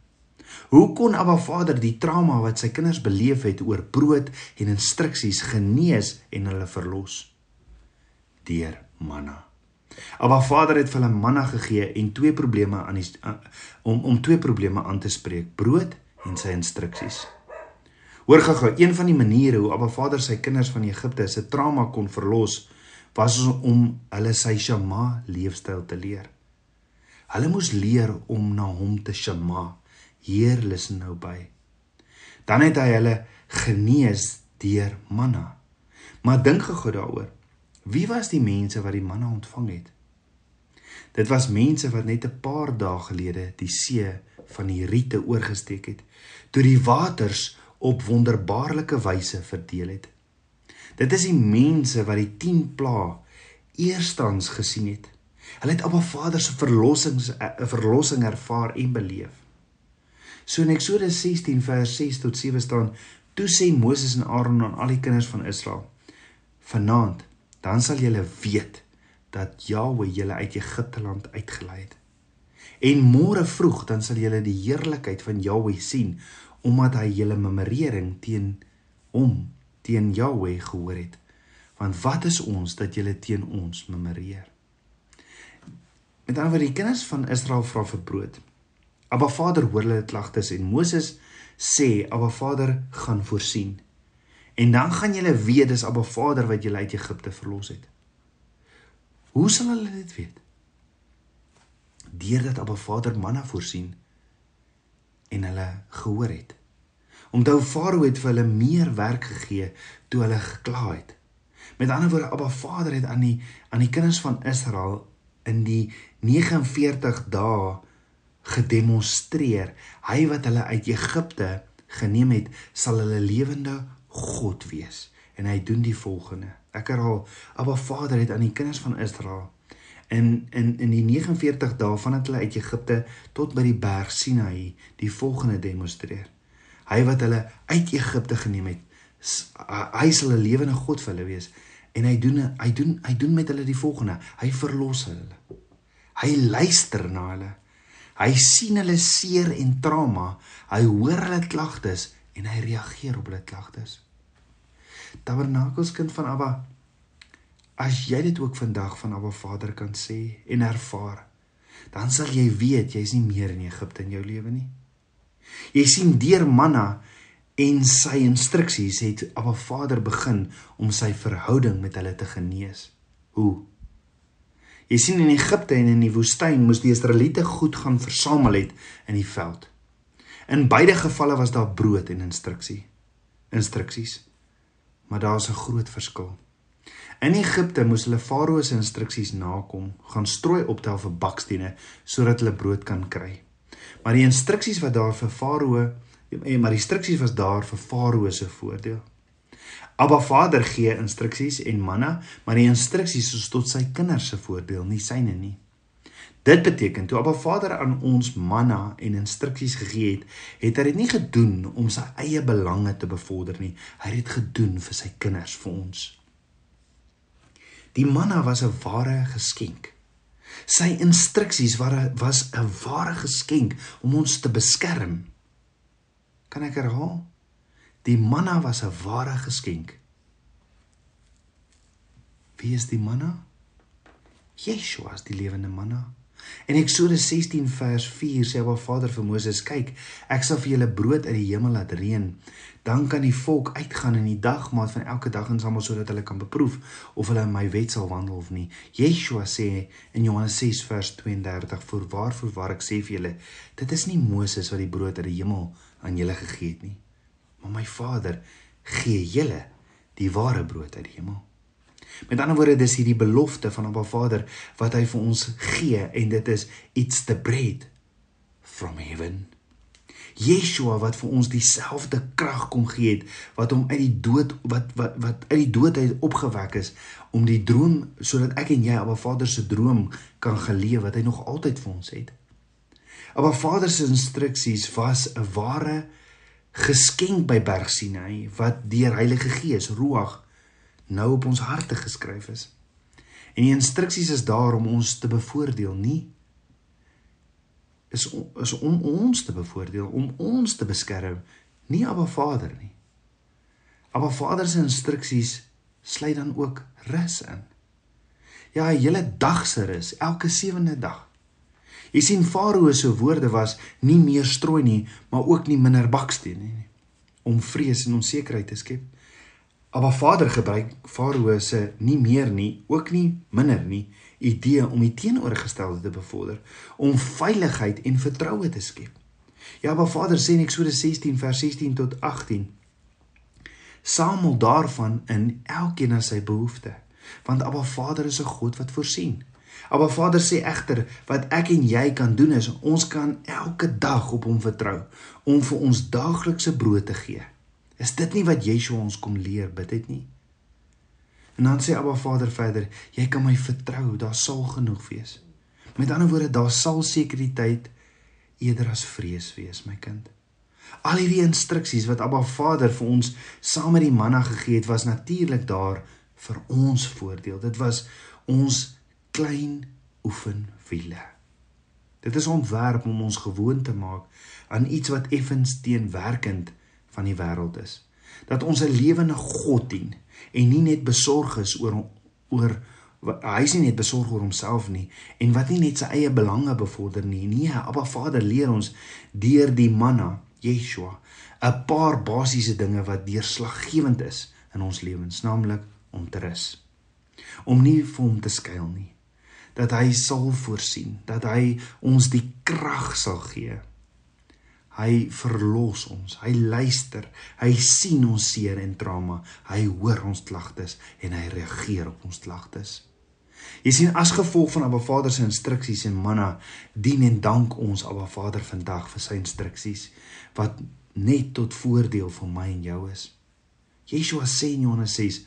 Hoe 0.68 0.92
kon 0.98 1.14
Abba 1.14 1.36
Vader 1.38 1.78
die 1.78 1.94
trauma 2.02 2.40
wat 2.42 2.58
sy 2.58 2.72
kinders 2.74 3.00
beleef 3.02 3.44
het 3.46 3.62
oor 3.62 3.84
brood 3.84 4.32
en 4.58 4.72
instruksies 4.72 5.44
genees 5.52 6.16
en 6.34 6.48
hulle 6.50 6.66
verlos? 6.66 7.20
Deur 8.46 8.74
manna. 8.98 9.44
Abba 10.18 10.40
Vader 10.42 10.80
het 10.80 10.90
vir 10.90 11.00
hulle 11.00 11.12
manna 11.14 11.46
gegee 11.48 11.92
en 12.00 12.10
twee 12.16 12.34
probleme 12.36 12.82
aan 12.82 12.98
die 12.98 13.06
om 13.86 14.02
om 14.04 14.20
twee 14.22 14.38
probleme 14.42 14.82
aan 14.82 14.98
te 15.00 15.12
spreek: 15.12 15.54
brood 15.54 15.94
en 16.26 16.36
sy 16.36 16.52
instruksies. 16.56 17.22
Hoor 18.26 18.42
gou-gou, 18.42 18.72
een 18.74 18.94
van 18.94 19.06
die 19.06 19.14
maniere 19.14 19.60
hoe 19.62 19.70
Abba 19.72 19.86
Vader 19.88 20.20
sy 20.22 20.40
kinders 20.42 20.72
van 20.74 20.82
Egipte 20.88 21.28
se 21.30 21.44
trauma 21.46 21.86
kon 21.94 22.08
verlos, 22.10 22.64
was 23.14 23.38
om 23.46 24.00
hulle 24.10 24.32
sy 24.34 24.56
shama 24.58 25.22
leefstyl 25.30 25.84
te 25.86 25.94
leer. 25.96 26.26
Hulle 27.30 27.50
moes 27.50 27.70
leer 27.72 28.10
om 28.26 28.50
na 28.54 28.66
hom 28.66 28.98
te 29.06 29.14
shama. 29.14 29.76
Heer, 30.26 30.62
luister 30.62 30.98
nou 30.98 31.14
by. 31.14 31.46
Dan 32.46 32.64
het 32.66 32.78
hy 32.82 32.88
hulle 32.96 33.16
genees 33.62 34.40
deur 34.62 34.96
manna. 35.08 35.56
Maar 36.26 36.42
dink 36.42 36.66
gou 36.66 36.92
daaroor. 36.92 37.28
Wie 37.86 38.06
was 38.10 38.32
die 38.32 38.42
mense 38.42 38.82
wat 38.82 38.96
die 38.96 39.04
manna 39.04 39.28
ontvang 39.30 39.68
het? 39.70 39.92
Dit 41.14 41.30
was 41.30 41.48
mense 41.48 41.90
wat 41.90 42.04
net 42.04 42.24
'n 42.24 42.40
paar 42.40 42.76
dae 42.76 42.98
gelede 42.98 43.52
die 43.56 43.70
see 43.70 44.10
van 44.46 44.66
die 44.66 44.86
riete 44.86 45.22
oorgesteek 45.22 45.86
het, 45.86 46.02
toe 46.50 46.62
die 46.62 46.80
waters 46.82 47.58
op 47.78 48.02
wonderbaarlike 48.02 48.98
wyse 49.00 49.42
verdeel 49.42 49.88
het. 49.88 50.08
Dit 50.96 51.12
is 51.12 51.22
die 51.22 51.34
mense 51.34 52.04
wat 52.04 52.16
die 52.16 52.36
10 52.36 52.74
pla 52.74 53.20
eerstens 53.76 54.48
gesien 54.48 54.88
het. 54.88 55.08
Hulle 55.60 55.72
het 55.72 55.82
Abba 55.82 56.00
Vader 56.00 56.40
se 56.40 56.52
verlossings 56.52 57.28
'n 57.30 57.40
eh, 57.40 57.66
verlossing 57.66 58.24
ervaar 58.24 58.74
en 58.74 58.92
beleef. 58.92 59.45
So 60.46 60.62
in 60.62 60.70
Eksodus 60.70 61.18
16 61.24 61.58
vers 61.66 61.96
6 61.98 62.20
tot 62.22 62.38
7 62.38 62.62
staan: 62.62 62.92
Toe 63.34 63.48
sê 63.50 63.72
Moses 63.74 64.14
en 64.14 64.28
Aaron 64.30 64.62
aan 64.62 64.78
al 64.78 64.94
die 64.94 65.02
kinders 65.02 65.26
van 65.26 65.42
Israel: 65.46 65.82
Vanaand 66.70 67.26
dan 67.66 67.82
sal 67.82 67.98
julle 67.98 68.22
weet 68.44 68.84
dat 69.34 69.66
Jahwe 69.66 70.06
julle 70.06 70.38
uit 70.38 70.54
Egipte 70.54 71.02
land 71.02 71.26
uitgelei 71.34 71.80
het. 71.80 71.96
En 72.78 73.02
môre 73.02 73.42
vroeg 73.44 73.84
dan 73.90 74.02
sal 74.06 74.22
julle 74.22 74.38
die 74.44 74.54
heerlikheid 74.62 75.22
van 75.26 75.42
Jahweh 75.42 75.80
sien 75.82 76.16
omdat 76.66 76.98
hy 77.00 77.10
julle 77.14 77.36
memorering 77.38 78.16
teen 78.22 78.56
hom 79.14 79.48
teen 79.86 80.12
Jahweh 80.14 80.60
gehoor 80.62 80.98
het. 80.98 81.18
Want 81.78 81.98
wat 82.02 82.24
is 82.30 82.40
ons 82.40 82.78
dat 82.78 82.94
julle 82.94 83.18
teen 83.18 83.42
ons 83.44 83.86
memoreer? 83.90 84.46
Met 86.26 86.38
ander 86.38 86.56
woorde, 86.56 86.70
die 86.70 86.74
kinders 86.74 87.04
van 87.06 87.28
Israel 87.30 87.62
vra 87.66 87.84
vir 87.86 88.02
brood. 88.02 88.38
Abba 89.08 89.28
Vader 89.28 89.68
hoor 89.70 89.84
hulle 89.84 90.04
klagtes 90.04 90.50
en 90.50 90.62
Moses 90.66 91.16
sê 91.56 92.06
Abba 92.08 92.28
Vader 92.28 92.82
gaan 92.90 93.24
voorsien. 93.24 93.78
En 94.54 94.72
dan 94.72 94.92
gaan 94.92 95.14
julle 95.14 95.34
weet 95.36 95.68
dis 95.68 95.84
Abba 95.84 96.02
Vader 96.02 96.46
wat 96.46 96.62
julle 96.62 96.76
uit 96.76 96.92
Egipte 96.92 97.32
verlos 97.32 97.68
het. 97.68 97.88
Hoe 99.36 99.50
sal 99.50 99.68
hulle 99.68 99.90
dit 99.92 100.14
weet? 100.16 100.40
Deurdat 102.10 102.58
Abba 102.58 102.74
Vader 102.74 103.18
manna 103.18 103.44
voorsien 103.44 103.94
en 105.28 105.42
hulle 105.42 105.68
gehoor 105.88 106.28
het. 106.28 106.54
Onthou 107.30 107.60
Farao 107.62 108.04
het 108.06 108.18
vir 108.18 108.30
hulle 108.30 108.46
meer 108.46 108.94
werk 108.94 109.24
gegee 109.24 109.72
toe 110.08 110.22
hulle 110.22 110.38
gekla 110.40 110.84
het. 110.92 111.16
Met 111.76 111.90
ander 111.90 112.10
woorde 112.10 112.30
Abba 112.30 112.48
Vader 112.48 112.94
het 112.94 113.04
aan 113.04 113.20
die 113.20 113.40
aan 113.68 113.82
die 113.84 113.90
kinders 113.90 114.20
van 114.20 114.42
Israel 114.44 115.02
in 115.42 115.64
die 115.64 115.92
49 116.20 117.24
dae 117.28 117.74
gedemonstreer. 118.54 119.74
Hy 120.10 120.26
wat 120.30 120.46
hulle 120.48 120.64
uit 120.70 120.88
Egipte 120.92 121.50
geneem 122.00 122.34
het 122.36 122.48
sal 122.72 123.00
hulle 123.02 123.20
lewende 123.20 123.80
God 124.08 124.68
wees. 124.70 125.10
En 125.36 125.48
hy 125.50 125.58
doen 125.64 125.82
die 125.84 125.96
volgende. 125.96 126.54
Ek 126.76 126.92
herhaal 126.92 127.26
Abba 127.56 127.76
Vader 127.76 128.20
het 128.20 128.32
aan 128.32 128.44
die 128.44 128.54
kinders 128.56 128.82
van 128.84 128.98
Israel 128.98 129.50
in 130.08 130.46
in 130.54 130.76
in 130.78 130.92
die 130.94 131.02
49 131.02 131.72
dae 131.80 131.96
vandat 131.98 132.28
hulle 132.28 132.44
uit 132.46 132.54
Egipte 132.54 133.00
tot 133.34 133.54
by 133.58 133.64
die 133.66 133.74
berg 133.74 134.12
Sinaï 134.14 134.74
die 135.02 135.10
volgende 135.10 135.58
demonstreer. 135.58 136.28
Hy 136.86 137.00
wat 137.08 137.24
hulle 137.26 137.40
uit 137.66 137.90
Egipte 137.92 138.38
geneem 138.38 138.70
het 138.70 138.86
hy 140.00 140.10
sal 140.12 140.32
'n 140.32 140.42
lewende 140.42 140.74
God 140.74 141.00
vir 141.00 141.14
hulle 141.14 141.26
wees. 141.26 141.50
En 141.92 142.04
hy 142.04 142.18
doen 142.18 142.54
hy 142.58 142.72
doen 142.72 142.98
hy 143.02 143.14
doen 143.16 143.34
met 143.34 143.48
hulle 143.48 143.64
die 143.64 143.76
volgende. 143.76 144.18
Hy 144.38 144.50
verlos 144.52 145.04
hulle. 145.04 145.36
Hy 146.22 146.36
luister 146.36 147.10
na 147.10 147.30
hulle 147.30 147.54
hy 148.20 148.30
sien 148.40 148.80
hulle 148.80 148.96
seer 149.02 149.52
en 149.56 149.76
trauma 149.82 150.28
hy 150.72 150.82
hoor 150.86 151.26
hulle 151.26 151.42
klagtes 151.52 152.10
en 152.36 152.48
hy 152.50 152.62
reageer 152.64 153.18
op 153.20 153.30
hulle 153.30 153.44
klagtes 153.48 153.98
tabernakels 155.26 155.92
kind 155.96 156.12
van 156.16 156.32
Abba 156.32 156.50
as 157.86 158.06
jy 158.08 158.22
dit 158.30 158.40
ook 158.40 158.56
vandag 158.56 158.96
van 159.02 159.18
Abba 159.18 159.34
Vader 159.34 159.74
kan 159.76 159.92
sê 159.96 160.20
en 160.48 160.64
ervaar 160.64 161.26
dan 161.92 162.10
sal 162.10 162.32
jy 162.32 162.48
weet 162.50 162.96
jy's 162.96 163.14
nie 163.14 163.24
meer 163.26 163.52
in 163.54 163.68
Egipte 163.68 164.04
in 164.04 164.16
jou 164.16 164.24
lewe 164.24 164.50
nie 164.50 164.66
Jy 165.76 165.84
sien 165.90 166.16
deur 166.20 166.46
manna 166.48 166.86
en 167.60 167.80
sy 167.88 168.20
instruksies 168.24 169.00
het 169.04 169.24
Abba 169.38 169.54
Vader 169.56 170.02
begin 170.04 170.46
om 170.82 170.92
sy 170.92 171.12
verhouding 171.16 171.78
met 171.80 171.96
hulle 171.96 172.12
te 172.18 172.28
genees. 172.28 172.90
Hoe? 173.36 173.64
Jy 174.86 174.98
sien 175.02 175.20
in 175.20 175.32
Egipte 175.32 175.74
en 175.74 175.88
in 175.90 176.02
die 176.04 176.12
woestyn 176.14 176.62
moes 176.62 176.80
die 176.84 176.92
Israeliete 176.94 177.42
goed 177.44 177.76
gaan 177.76 177.98
versamel 177.98 178.60
het 178.60 178.74
in 179.10 179.16
die 179.18 179.26
veld. 179.26 179.66
In 180.46 180.68
beide 180.70 180.94
gevalle 180.94 181.36
was 181.36 181.50
daar 181.50 181.72
brood 181.74 182.10
en 182.14 182.20
instruksie. 182.20 182.84
Instruksies. 183.50 184.20
Maar 185.08 185.20
daar's 185.20 185.48
'n 185.48 185.58
groot 185.58 185.88
verskil. 185.88 186.38
In 187.18 187.34
Egipte 187.34 187.84
moes 187.84 188.04
hulle 188.04 188.18
Farao 188.18 188.62
se 188.62 188.74
instruksies 188.74 189.32
nakom, 189.32 189.94
gaan 190.12 190.26
strooi 190.26 190.64
optel 190.64 190.98
vir 190.98 191.10
bakstene 191.10 191.74
sodat 192.04 192.40
hulle 192.40 192.52
brood 192.52 192.84
kan 192.84 193.08
kry. 193.08 193.42
Maar 194.04 194.12
die 194.12 194.22
instruksies 194.22 194.78
wat 194.78 194.94
daar 194.94 195.14
vir 195.14 195.28
Farao 195.28 195.76
eh, 195.78 196.58
maar 196.58 196.70
die 196.70 196.78
instruksies 196.78 197.20
was 197.20 197.34
daar 197.34 197.64
vir 197.64 197.78
Farao 197.78 198.30
se 198.30 198.48
voordeel. 198.48 199.02
Abba 199.96 200.18
Vader 200.20 200.64
gee 200.64 200.92
instruksies 200.92 201.62
en 201.64 201.80
manna, 201.80 202.18
maar 202.44 202.58
die 202.58 202.68
instruksies 202.68 203.32
is 203.34 203.48
tot 203.48 203.68
sy 203.70 203.86
kinders 203.96 204.28
se 204.28 204.36
voordeel, 204.36 204.84
nie 204.84 205.00
syne 205.00 205.32
nie. 205.36 205.54
Dit 206.46 206.62
beteken 206.62 207.08
toe 207.08 207.18
Abba 207.18 207.32
Vader 207.32 207.78
aan 207.78 207.96
ons 208.06 208.34
manna 208.36 208.94
en 209.02 209.16
instruksies 209.18 209.78
gegee 209.80 210.12
het, 210.12 210.26
het 210.60 210.78
hy 210.78 210.84
dit 210.90 211.00
nie 211.00 211.08
gedoen 211.10 211.64
om 211.72 211.88
sy 211.90 212.04
eie 212.22 212.42
belange 212.44 212.92
te 213.00 213.08
bevorder 213.10 213.56
nie. 213.58 213.72
Hy 214.04 214.12
het 214.12 214.20
dit 214.20 214.34
gedoen 214.36 214.76
vir 214.84 214.98
sy 215.00 215.10
kinders, 215.18 215.56
vir 215.58 215.72
ons. 215.72 216.06
Die 217.96 218.06
manna 218.06 218.42
was 218.44 218.62
'n 218.62 218.74
ware 218.84 219.24
geskenk. 219.32 219.92
Sy 220.66 220.96
instruksies 221.00 221.76
was 221.78 222.50
'n 222.52 222.70
ware 222.84 223.14
geskenk 223.14 223.74
om 224.02 224.14
ons 224.14 224.40
te 224.40 224.48
beskerm. 224.48 225.24
Kan 226.48 226.62
ek 226.62 226.74
herhaal? 226.74 227.26
Die 228.06 228.18
manna 228.18 228.60
was 228.62 228.82
'n 228.82 228.92
ware 229.02 229.36
geskenk. 229.36 229.98
Wie 232.56 232.74
is 232.74 232.86
die 232.86 232.98
manna? 232.98 233.44
Yeshua 234.54 235.14
is 235.14 235.22
die 235.22 235.34
lewende 235.34 235.68
manna. 235.68 236.12
In 236.66 236.76
Eksodus 236.76 237.28
16 237.28 237.68
vers 237.68 238.08
4 238.08 238.44
sê 238.44 238.60
Abba 238.60 238.76
Vader 238.76 239.08
vir 239.08 239.24
Moses: 239.24 239.62
"Kyk, 239.62 239.92
ek 240.28 240.44
sal 240.44 240.58
vir 240.58 240.70
julle 240.70 240.88
brood 240.88 241.26
uit 241.26 241.34
die 241.34 241.54
hemel 241.54 241.72
laat 241.72 241.92
reën. 241.92 242.36
Dan 242.82 243.08
kan 243.08 243.20
die 243.20 243.34
volk 243.34 243.72
uitgaan 243.74 244.14
in 244.14 244.24
die 244.24 244.38
dagmaat 244.38 244.90
van 244.90 245.04
elke 245.04 245.30
dag 245.30 245.48
en 245.48 245.60
samel 245.60 245.80
sodat 245.80 246.08
hulle 246.08 246.22
kan 246.22 246.38
beproef 246.38 246.78
of 247.14 247.28
hulle 247.28 247.42
in 247.42 247.52
my 247.52 247.70
wet 247.70 247.90
sal 247.90 248.08
wandel 248.08 248.36
of 248.36 248.50
nie." 248.50 248.68
Yeshua 248.92 249.44
sê 249.44 249.88
in 250.12 250.22
Johannes 250.22 250.58
6 250.58 250.84
vers 250.84 251.14
32: 251.14 251.82
"Voorwaar, 251.84 252.34
voorwaar 252.34 252.70
ek 252.70 252.82
sê 252.82 253.02
vir 253.02 253.16
julle, 253.18 253.36
dit 253.74 253.92
is 253.92 254.06
nie 254.06 254.18
Moses 254.18 254.70
wat 254.70 254.78
die 254.78 254.88
brood 254.88 255.18
uit 255.18 255.26
die 255.26 255.42
hemel 255.42 255.74
aan 256.02 256.16
julle 256.16 256.34
gegee 256.34 256.68
het 256.68 256.82
nie, 256.82 256.96
maar 257.66 257.82
my 257.82 257.86
Vader 257.86 258.40
gee 258.82 259.26
julle 259.26 259.64
die 260.14 260.30
ware 260.30 260.64
brood 260.64 260.96
uit 260.96 261.04
die 261.04 261.18
hemel." 261.18 261.42
Met 262.28 262.40
ander 262.40 262.56
woorde, 262.56 262.76
dis 262.76 262.96
hierdie 262.96 263.16
belofte 263.16 263.70
van 263.70 263.90
Abba 263.90 264.02
Vader 264.02 264.46
wat 264.80 264.94
hy 264.96 265.04
vir 265.04 265.20
ons 265.20 265.42
gee 265.74 266.00
en 266.00 266.32
dit 266.32 266.48
is 266.48 266.66
it's 266.94 267.24
the 267.28 267.36
bread 267.36 267.88
from 268.62 268.96
heaven. 269.02 269.44
Yeshua 270.36 270.98
wat 271.00 271.16
vir 271.16 271.32
ons 271.32 271.48
dieselfde 271.48 272.20
krag 272.36 272.66
kom 272.72 272.84
gee 272.88 273.14
het 273.14 273.36
wat 273.56 273.72
hom 273.72 273.86
uit 273.88 274.00
die 274.00 274.16
dood 274.20 274.52
wat 274.68 274.92
wat 274.98 275.16
wat 275.22 275.46
uit 275.48 275.60
die 275.62 275.72
dood 275.72 275.96
uit 275.96 276.24
opgewek 276.24 276.76
is 276.80 276.92
om 277.36 277.46
die 277.48 277.62
droom 277.64 278.02
sodat 278.20 278.56
ek 278.60 278.74
en 278.76 278.84
jy 278.84 278.98
Abba 279.00 279.16
Vader 279.16 279.48
se 279.48 279.64
droom 279.68 280.06
kan 280.44 280.58
geleef 280.60 281.06
wat 281.06 281.16
hy 281.16 281.24
nog 281.24 281.40
altyd 281.44 281.80
vir 281.80 281.92
ons 281.92 282.12
het. 282.12 282.32
Abba 283.36 283.52
Vader 283.52 283.92
se 283.92 284.08
instruksies 284.08 284.88
was 284.96 285.28
'n 285.32 285.48
ware 285.56 286.04
geskenk 286.76 287.46
by 287.48 287.60
Berg 287.64 287.90
Sinai 287.90 288.48
wat 288.56 288.84
deur 288.90 289.16
Heilige 289.16 289.48
Gees 289.48 289.88
Ruach 289.96 290.42
nou 291.06 291.32
op 291.36 291.46
ons 291.48 291.60
harte 291.64 291.96
geskryf 291.96 292.48
is. 292.52 292.68
En 293.54 293.64
die 293.64 293.72
instruksies 293.72 294.30
is 294.30 294.44
daar 294.44 294.74
om 294.76 294.86
ons 294.86 295.18
te 295.18 295.28
bevoordeel, 295.28 295.94
nie 295.94 296.36
is 298.16 298.26
is 298.62 298.72
om 298.78 299.00
ons 299.02 299.44
te 299.44 299.52
bevoordeel, 299.52 300.06
om 300.06 300.34
ons 300.36 300.76
te 300.76 300.86
beskerm, 300.88 301.40
nie 301.92 302.06
Abba 302.06 302.26
Vader 302.30 302.72
nie. 302.80 302.92
Abba 304.16 304.30
Vader 304.32 304.68
se 304.68 304.80
instruksies 304.84 305.56
sluit 306.02 306.36
dan 306.38 306.54
ook 306.56 306.82
rus 307.10 307.40
in. 307.42 307.64
Ja, 308.72 308.92
'n 308.92 309.00
hele 309.00 309.34
dag 309.38 309.66
se 309.66 309.84
rus, 309.84 310.16
elke 310.16 310.48
sewende 310.48 310.98
dag. 310.98 311.25
Jy 312.12 312.22
sien 312.22 312.44
Farao 312.44 312.92
se 312.92 313.10
woorde 313.18 313.48
was 313.50 313.76
nie 314.00 314.18
meer 314.18 314.46
strooi 314.46 314.82
nie, 314.82 315.02
maar 315.30 315.46
ook 315.46 315.66
nie 315.66 315.78
minder 315.78 316.08
baksteen 316.08 316.60
nie, 316.62 316.86
om 317.42 317.60
vrees 317.60 318.06
en 318.06 318.18
onsekerheid 318.20 318.68
te 318.70 318.78
skep. 318.78 319.02
Abba 319.96 320.10
Vader 320.12 320.50
gebruik 320.50 320.94
Farao 321.08 321.58
se 321.58 321.92
nie 321.98 322.18
meer 322.18 322.50
nie, 322.52 322.84
ook 322.86 323.10
nie 323.10 323.38
minder 323.50 323.82
nie, 323.82 324.06
idee 324.38 324.84
om 324.86 325.00
die 325.00 325.14
teenoorgestelde 325.14 326.00
te 326.04 326.12
bevorder, 326.12 326.60
om 326.96 327.16
veiligheid 327.18 328.02
en 328.04 328.18
vertroue 328.20 328.68
te 328.68 328.82
skep. 328.84 329.12
Ja, 329.80 329.92
Abba 329.92 330.06
Vader 330.06 330.38
sê 330.38 330.54
in 330.56 330.64
Eksodus 330.64 331.00
16 331.00 331.38
vers 331.40 331.58
16 331.64 331.94
tot 331.98 332.20
18: 332.20 332.68
Samel 334.02 334.58
daarvan 334.62 335.22
in 335.32 335.48
elkeen 335.64 336.12
na 336.14 336.20
sy 336.22 336.38
behoefte, 336.44 336.94
want 337.48 337.64
Abba 337.66 337.82
Vader 337.82 338.26
is 338.26 338.40
'n 338.40 338.52
God 338.58 338.76
wat 338.76 338.90
voorsien. 338.90 339.42
Abba 339.90 340.08
Vader 340.10 340.42
sê 340.42 340.62
egter 340.66 341.04
wat 341.28 341.46
ek 341.54 341.70
en 341.74 341.84
jy 341.86 342.10
kan 342.18 342.34
doen 342.38 342.52
is 342.56 342.70
ons 342.80 343.06
kan 343.08 343.36
elke 343.44 343.88
dag 343.98 344.32
op 344.32 344.48
hom 344.48 344.60
vertrou 344.62 344.98
om 345.44 345.62
vir 345.62 345.84
ons 345.88 346.06
daaglikse 346.10 346.76
brood 346.76 347.06
te 347.06 347.14
gee. 347.14 347.42
Is 347.96 348.14
dit 348.18 348.34
nie 348.34 348.44
wat 348.44 348.66
Yeshua 348.66 349.00
ons 349.00 349.18
kom 349.18 349.36
leer 349.40 349.70
bid 349.72 349.94
het 349.94 350.08
nie? 350.12 350.24
En 351.56 351.64
dan 351.64 351.80
sê 351.80 351.96
Abba 351.96 352.14
Vader 352.14 352.50
verder, 352.52 352.88
jy 353.16 353.28
kan 353.32 353.44
my 353.44 353.54
vertrou, 353.56 354.16
daar 354.20 354.34
sal 354.36 354.62
genoeg 354.74 355.08
wees. 355.08 355.38
Met 355.96 356.10
ander 356.12 356.28
woorde, 356.28 356.50
daar 356.52 356.70
sal 356.70 357.00
sekuriteit 357.02 357.88
eerder 358.60 358.90
as 358.92 359.04
vrees 359.04 359.54
wees, 359.56 359.84
my 359.88 359.96
kind. 360.00 360.28
Al 361.08 361.22
hierdie 361.22 361.42
instruksies 361.44 362.04
wat 362.10 362.20
Abba 362.20 362.42
Vader 362.44 362.92
vir 362.92 363.08
ons 363.08 363.32
saam 363.60 363.96
met 363.96 364.04
die 364.04 364.12
manna 364.12 364.42
gegee 364.44 364.82
het, 364.82 364.90
was 364.90 365.08
natuurlik 365.08 365.64
daar 365.68 366.02
vir 366.46 366.60
ons 366.68 367.08
voordeel. 367.16 367.58
Dit 367.62 367.80
was 367.80 368.04
ons 368.44 368.95
klein 369.36 369.84
oefenwiele. 370.24 371.22
Dit 372.20 372.34
is 372.34 372.46
ontwerp 372.46 373.04
om 373.06 373.22
ons 373.22 373.36
gewoon 373.36 373.82
te 373.82 373.92
maak 373.94 374.24
aan 374.68 374.88
iets 374.90 375.08
wat 375.12 375.28
effens 375.28 375.80
teenwerkend 375.80 376.72
van 377.14 377.28
die 377.28 377.36
wêreld 377.36 377.76
is. 377.82 378.02
Dat 378.48 378.62
ons 378.62 378.80
'n 378.82 378.90
lewende 378.90 379.34
God 379.34 379.90
dien 379.90 380.14
en 380.52 380.68
nie 380.68 380.82
net 380.82 381.04
besorg 381.04 381.56
is 381.56 381.80
oor 381.80 382.04
oor 382.48 382.82
hy 383.42 383.62
is 383.62 383.74
nie 383.74 383.86
net 383.86 383.96
besorg 383.96 384.30
oor 384.30 384.40
homself 384.40 384.88
nie 384.88 385.08
en 385.38 385.52
wat 385.52 385.68
nie 385.68 385.78
net 385.78 385.98
sy 385.98 386.04
eie 386.04 386.30
belange 386.30 386.74
bevorder 386.74 387.24
nie. 387.24 387.46
Nee, 387.46 387.72
Abba 387.72 388.04
Vader 388.04 388.42
leer 388.42 388.70
ons 388.70 388.94
deur 389.32 389.74
die 389.74 389.90
manna, 389.90 390.42
Yeshua, 390.60 391.18
'n 391.62 391.84
paar 391.86 392.22
basiese 392.22 392.76
dinge 392.76 393.02
wat 393.04 393.26
deurslaggewend 393.26 394.20
is 394.20 394.52
in 394.74 394.82
ons 394.82 395.00
lewens, 395.00 395.42
naamlik 395.42 395.82
om 396.10 396.30
te 396.30 396.38
rus. 396.38 396.86
Om 397.64 397.82
nie 397.82 398.04
vir 398.04 398.24
hom 398.24 398.40
te 398.40 398.48
skuil 398.48 398.88
nie. 398.94 399.15
Dat 399.76 399.92
hy 399.92 400.12
sal 400.16 400.48
voorsien, 400.56 401.18
dat 401.28 401.44
hy 401.44 401.76
ons 402.00 402.30
die 402.32 402.44
krag 402.64 403.12
sal 403.20 403.42
gee 403.52 403.76
Hy 404.96 405.26
verlos 405.28 406.06
ons. 406.12 406.38
Hy 406.40 406.54
luister. 406.56 407.26
Hy 407.60 407.72
sien 407.76 408.24
ons 408.24 408.46
seer 408.54 408.80
en 408.80 408.94
trauma. 408.96 409.42
Hy 409.68 409.84
hoor 409.90 410.22
ons 410.30 410.40
klagtes 410.48 410.96
en 411.24 411.36
hy 411.36 411.44
reageer 411.52 412.08
op 412.08 412.24
ons 412.28 412.40
klagtes. 412.40 413.02
Jy 413.84 413.92
sien 413.92 414.16
as 414.16 414.32
gevolg 414.36 414.70
van 414.72 414.86
Abba 414.86 415.00
Vader 415.02 415.32
se 415.32 415.44
instruksies 415.44 416.06
en 416.08 416.16
manna 416.16 416.54
dien 416.94 417.24
en 417.26 417.40
dank 417.44 417.76
ons 417.82 418.06
Abba 418.08 418.28
Vader 418.30 418.64
vandag 418.64 419.10
vir 419.12 419.24
sy 419.24 419.36
instruksies 419.40 420.08
wat 420.56 420.80
net 421.16 421.52
tot 421.56 421.76
voordeel 421.76 422.30
vir 422.32 422.52
my 422.52 422.66
en 422.70 422.84
jou 422.86 423.00
is. 423.10 423.28
Yeshua 424.08 424.46
sê 424.48 424.72
in 424.76 424.86
Johannes 424.86 425.16
6 425.18 425.42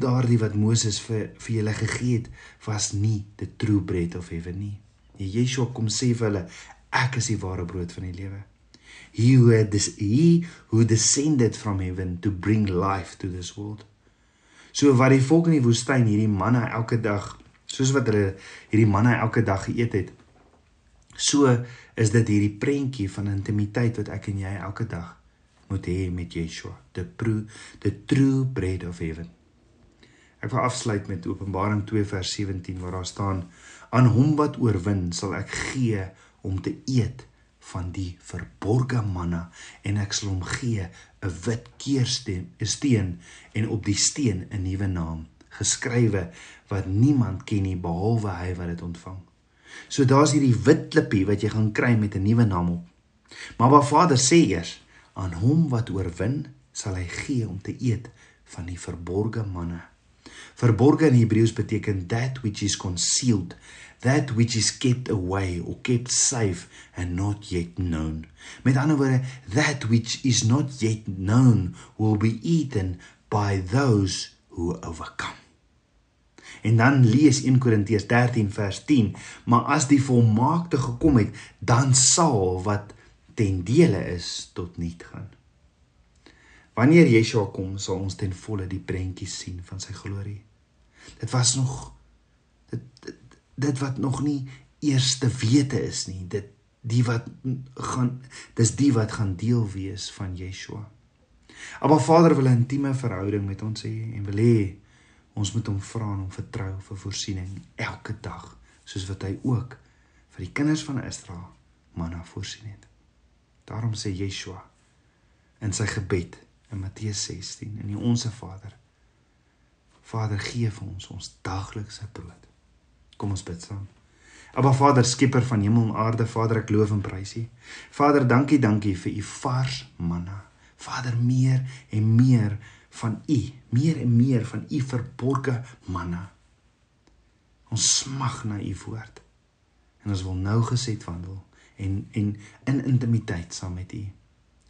daardie 0.00 0.38
wat 0.42 0.54
Moses 0.58 1.00
vir 1.04 1.30
vir 1.42 1.56
julle 1.60 1.74
gegee 1.76 2.18
het 2.20 2.30
was 2.66 2.92
nie 2.92 3.24
the 3.36 3.48
true 3.56 3.80
bread 3.80 4.16
of 4.16 4.30
heaven 4.34 4.58
nie. 4.60 4.76
Yeshua 5.16 5.70
kom 5.72 5.88
sê 5.88 6.12
vir 6.14 6.28
hulle 6.30 6.44
Ek 6.96 7.18
is 7.20 7.28
die 7.28 7.40
ware 7.42 7.66
brood 7.68 7.92
van 7.92 8.06
die 8.08 8.14
lewe. 8.16 8.44
He 9.16 9.34
who 9.36 9.52
this 9.64 9.90
he 9.98 10.46
who 10.70 10.84
descended 10.84 11.56
from 11.56 11.80
heaven 11.80 12.18
to 12.20 12.30
bring 12.30 12.66
life 12.66 13.18
to 13.18 13.28
this 13.28 13.56
world. 13.56 13.84
So 14.72 14.92
wat 14.96 15.12
die 15.12 15.24
volk 15.24 15.50
in 15.50 15.58
die 15.58 15.64
woestyn 15.64 16.06
hierdie 16.08 16.28
manna 16.28 16.66
elke 16.76 17.00
dag, 17.00 17.34
soos 17.66 17.92
wat 17.96 18.08
hulle 18.12 18.34
hierdie 18.70 18.88
manna 18.88 19.16
elke 19.24 19.42
dag 19.44 19.64
geëet 19.68 19.96
het. 19.96 20.10
So 21.16 21.48
is 21.96 22.12
dit 22.12 22.28
hierdie 22.28 22.52
prentjie 22.60 23.08
van 23.12 23.32
intimiteit 23.32 23.96
wat 24.02 24.12
ek 24.12 24.28
en 24.32 24.42
jy 24.44 24.52
elke 24.68 24.88
dag 24.88 25.14
moet 25.70 25.88
hê 25.90 26.10
met 26.14 26.36
Yeshua, 26.36 26.76
the 26.94 27.06
true 27.18 27.46
the 27.82 27.92
true 28.06 28.44
bread 28.44 28.84
of 28.86 29.00
heaven. 29.02 29.35
Ek 30.46 30.52
wil 30.54 30.62
afsluit 30.62 31.08
met 31.10 31.24
Openbaring 31.26 31.80
2 31.90 32.04
vers 32.06 32.32
17 32.36 32.78
waar 32.78 32.92
daar 33.00 33.06
staan: 33.06 33.48
Aan 33.90 34.06
hom 34.14 34.36
wat 34.38 34.60
oorwin 34.62 35.08
sal 35.12 35.32
ek 35.34 35.50
gee 35.50 36.04
om 36.46 36.60
te 36.62 36.76
eet 36.86 37.24
van 37.72 37.88
die 37.90 38.12
verborgde 38.22 39.00
manna 39.02 39.48
en 39.82 39.98
ek 39.98 40.14
sal 40.14 40.28
hom 40.30 40.44
gee 40.46 40.86
'n 40.86 41.32
wit 41.46 41.66
keursteen, 41.82 42.44
'n 42.62 42.66
steen 42.66 43.08
en 43.58 43.66
op 43.68 43.82
die 43.84 43.98
steen 43.98 44.46
'n 44.50 44.62
nuwe 44.62 44.86
naam 44.86 45.26
geskrywe 45.58 46.30
wat 46.68 46.86
niemand 46.86 47.42
ken 47.44 47.62
nie 47.62 47.76
behalwe 47.76 48.30
hy 48.30 48.54
wat 48.54 48.66
dit 48.66 48.82
ontvang. 48.82 49.18
So 49.88 50.04
daar's 50.04 50.32
hierdie 50.32 50.54
wit 50.54 50.88
klippie 50.94 51.26
wat 51.26 51.42
jy 51.42 51.48
gaan 51.48 51.72
kry 51.72 51.96
met 51.98 52.14
'n 52.14 52.22
nuwe 52.22 52.44
naam 52.44 52.70
op. 52.70 52.84
Maar 53.58 53.70
wat 53.70 53.88
Vader 53.88 54.18
sê 54.18 54.46
eers, 54.46 54.82
aan 55.12 55.32
hom 55.32 55.68
wat 55.68 55.90
oorwin, 55.90 56.46
sal 56.72 56.94
hy 56.94 57.06
gee 57.08 57.48
om 57.48 57.58
te 57.62 57.74
eet 57.80 58.10
van 58.44 58.66
die 58.66 58.80
verborgde 58.80 59.42
manna. 59.42 59.95
Verborge 60.54 61.06
in 61.06 61.18
Hebreëus 61.20 61.52
beteken 61.52 62.06
that 62.06 62.40
which 62.42 62.62
is 62.62 62.76
concealed 62.76 63.56
that 64.00 64.34
which 64.36 64.56
is 64.56 64.70
kept 64.70 65.08
away 65.08 65.60
or 65.60 65.76
kept 65.82 66.10
safe 66.10 66.68
and 66.96 67.16
not 67.16 67.50
yet 67.50 67.78
known. 67.78 68.26
Met 68.62 68.76
ander 68.76 68.96
woorde, 68.96 69.24
that 69.48 69.88
which 69.88 70.24
is 70.24 70.44
not 70.44 70.82
yet 70.82 71.06
known 71.08 71.74
will 71.96 72.16
be 72.16 72.38
eaten 72.42 73.00
by 73.28 73.62
those 73.72 74.36
who 74.54 74.76
overcome. 74.82 75.34
En 76.62 76.76
dan 76.76 77.04
lees 77.06 77.42
1 77.42 77.58
Korintiërs 77.58 78.06
13 78.06 78.52
vers 78.52 78.84
10, 78.84 79.14
maar 79.44 79.60
as 79.60 79.86
die 79.86 80.02
volmaakte 80.02 80.78
gekom 80.78 81.16
het, 81.16 81.34
dan 81.58 81.94
sal 81.94 82.62
wat 82.62 82.94
ten 83.34 83.62
dele 83.64 84.00
is 84.14 84.50
tot 84.54 84.76
niet 84.76 85.04
gaan. 85.10 85.35
Wanneer 86.76 87.08
Yeshua 87.08 87.46
kom, 87.54 87.78
sal 87.80 88.02
ons 88.04 88.18
ten 88.20 88.34
volle 88.36 88.66
die 88.68 88.82
prentjie 88.84 89.28
sien 89.30 89.62
van 89.64 89.80
sy 89.80 89.94
glorie. 89.96 90.42
Dit 91.20 91.30
was 91.32 91.54
nog 91.56 91.76
dit, 92.70 92.82
dit 93.00 93.22
dit 93.56 93.78
wat 93.80 93.96
nog 93.98 94.20
nie 94.20 94.42
eerste 94.84 95.30
wete 95.40 95.80
is 95.80 96.02
nie 96.10 96.26
dit 96.28 96.50
die 96.86 97.00
wat 97.06 97.24
gaan 97.74 98.10
dis 98.58 98.74
die 98.76 98.92
wat 98.92 99.16
gaan 99.16 99.32
deel 99.40 99.64
wees 99.72 100.10
van 100.12 100.36
Yeshua. 100.36 100.84
Maar 101.80 102.00
Vader 102.00 102.36
wil 102.36 102.44
'n 102.44 102.60
intieme 102.62 102.94
verhouding 102.94 103.46
met 103.46 103.62
ons 103.62 103.82
hê 103.82 104.12
en 104.16 104.24
wil 104.24 104.36
hê 104.36 104.76
ons 105.32 105.52
moet 105.52 105.66
hom 105.66 105.80
vra 105.80 106.12
en 106.12 106.18
hom 106.18 106.30
vertrou 106.30 106.80
vir 106.80 106.96
voorsiening 106.96 107.62
elke 107.74 108.14
dag 108.20 108.58
soos 108.84 109.08
wat 109.08 109.22
hy 109.22 109.38
ook 109.42 109.78
vir 110.28 110.44
die 110.44 110.52
kinders 110.52 110.84
van 110.84 111.04
Israel 111.04 111.48
manna 111.92 112.24
voorsien 112.24 112.68
het. 112.68 112.86
Daarom 113.64 113.94
sê 113.94 114.12
Yeshua 114.12 114.70
in 115.60 115.72
sy 115.72 115.86
gebed 115.86 116.45
in 116.72 116.80
Matteus 116.80 117.22
16 117.28 117.78
in 117.82 117.94
die 117.94 117.98
onsse 117.98 118.30
Vader 118.30 118.74
Vader 120.06 120.38
gee 120.38 120.70
vir 120.70 120.88
ons 120.88 121.10
ons 121.14 121.32
daaglikse 121.46 122.06
brood 122.12 122.46
Kom 123.16 123.32
ons 123.32 123.44
bid 123.44 123.62
saam. 123.62 123.86
Aba 124.56 124.72
Vader, 124.72 125.04
skieper 125.04 125.44
van 125.44 125.60
hemel 125.64 125.90
en 125.90 126.00
aarde, 126.00 126.26
Vader, 126.28 126.62
ek 126.62 126.72
loof 126.72 126.92
en 126.94 127.02
prys 127.04 127.34
U. 127.40 127.42
Vader, 127.96 128.24
dankie, 128.28 128.58
dankie 128.60 128.94
vir 128.96 129.18
U 129.20 129.24
vars 129.40 129.82
manna. 129.96 130.42
Vader, 130.80 131.16
meer 131.20 131.64
en 131.92 132.14
meer 132.16 132.56
van 133.00 133.18
U, 133.28 133.40
meer 133.76 134.00
en 134.04 134.16
meer 134.16 134.46
van 134.48 134.64
U 134.68 134.80
verborge 134.92 135.58
manna. 135.92 136.26
Ons 137.72 137.88
smag 138.00 138.44
na 138.48 138.60
U 138.60 138.72
woord. 138.86 139.20
En 140.04 140.14
ons 140.14 140.24
wil 140.28 140.38
nou 140.40 140.60
geset 140.70 141.04
wandel 141.08 141.42
en 141.76 141.98
en 142.16 142.30
in 142.72 142.84
intimiteit 142.88 143.52
saam 143.52 143.74
met 143.76 143.92
U. 143.92 144.04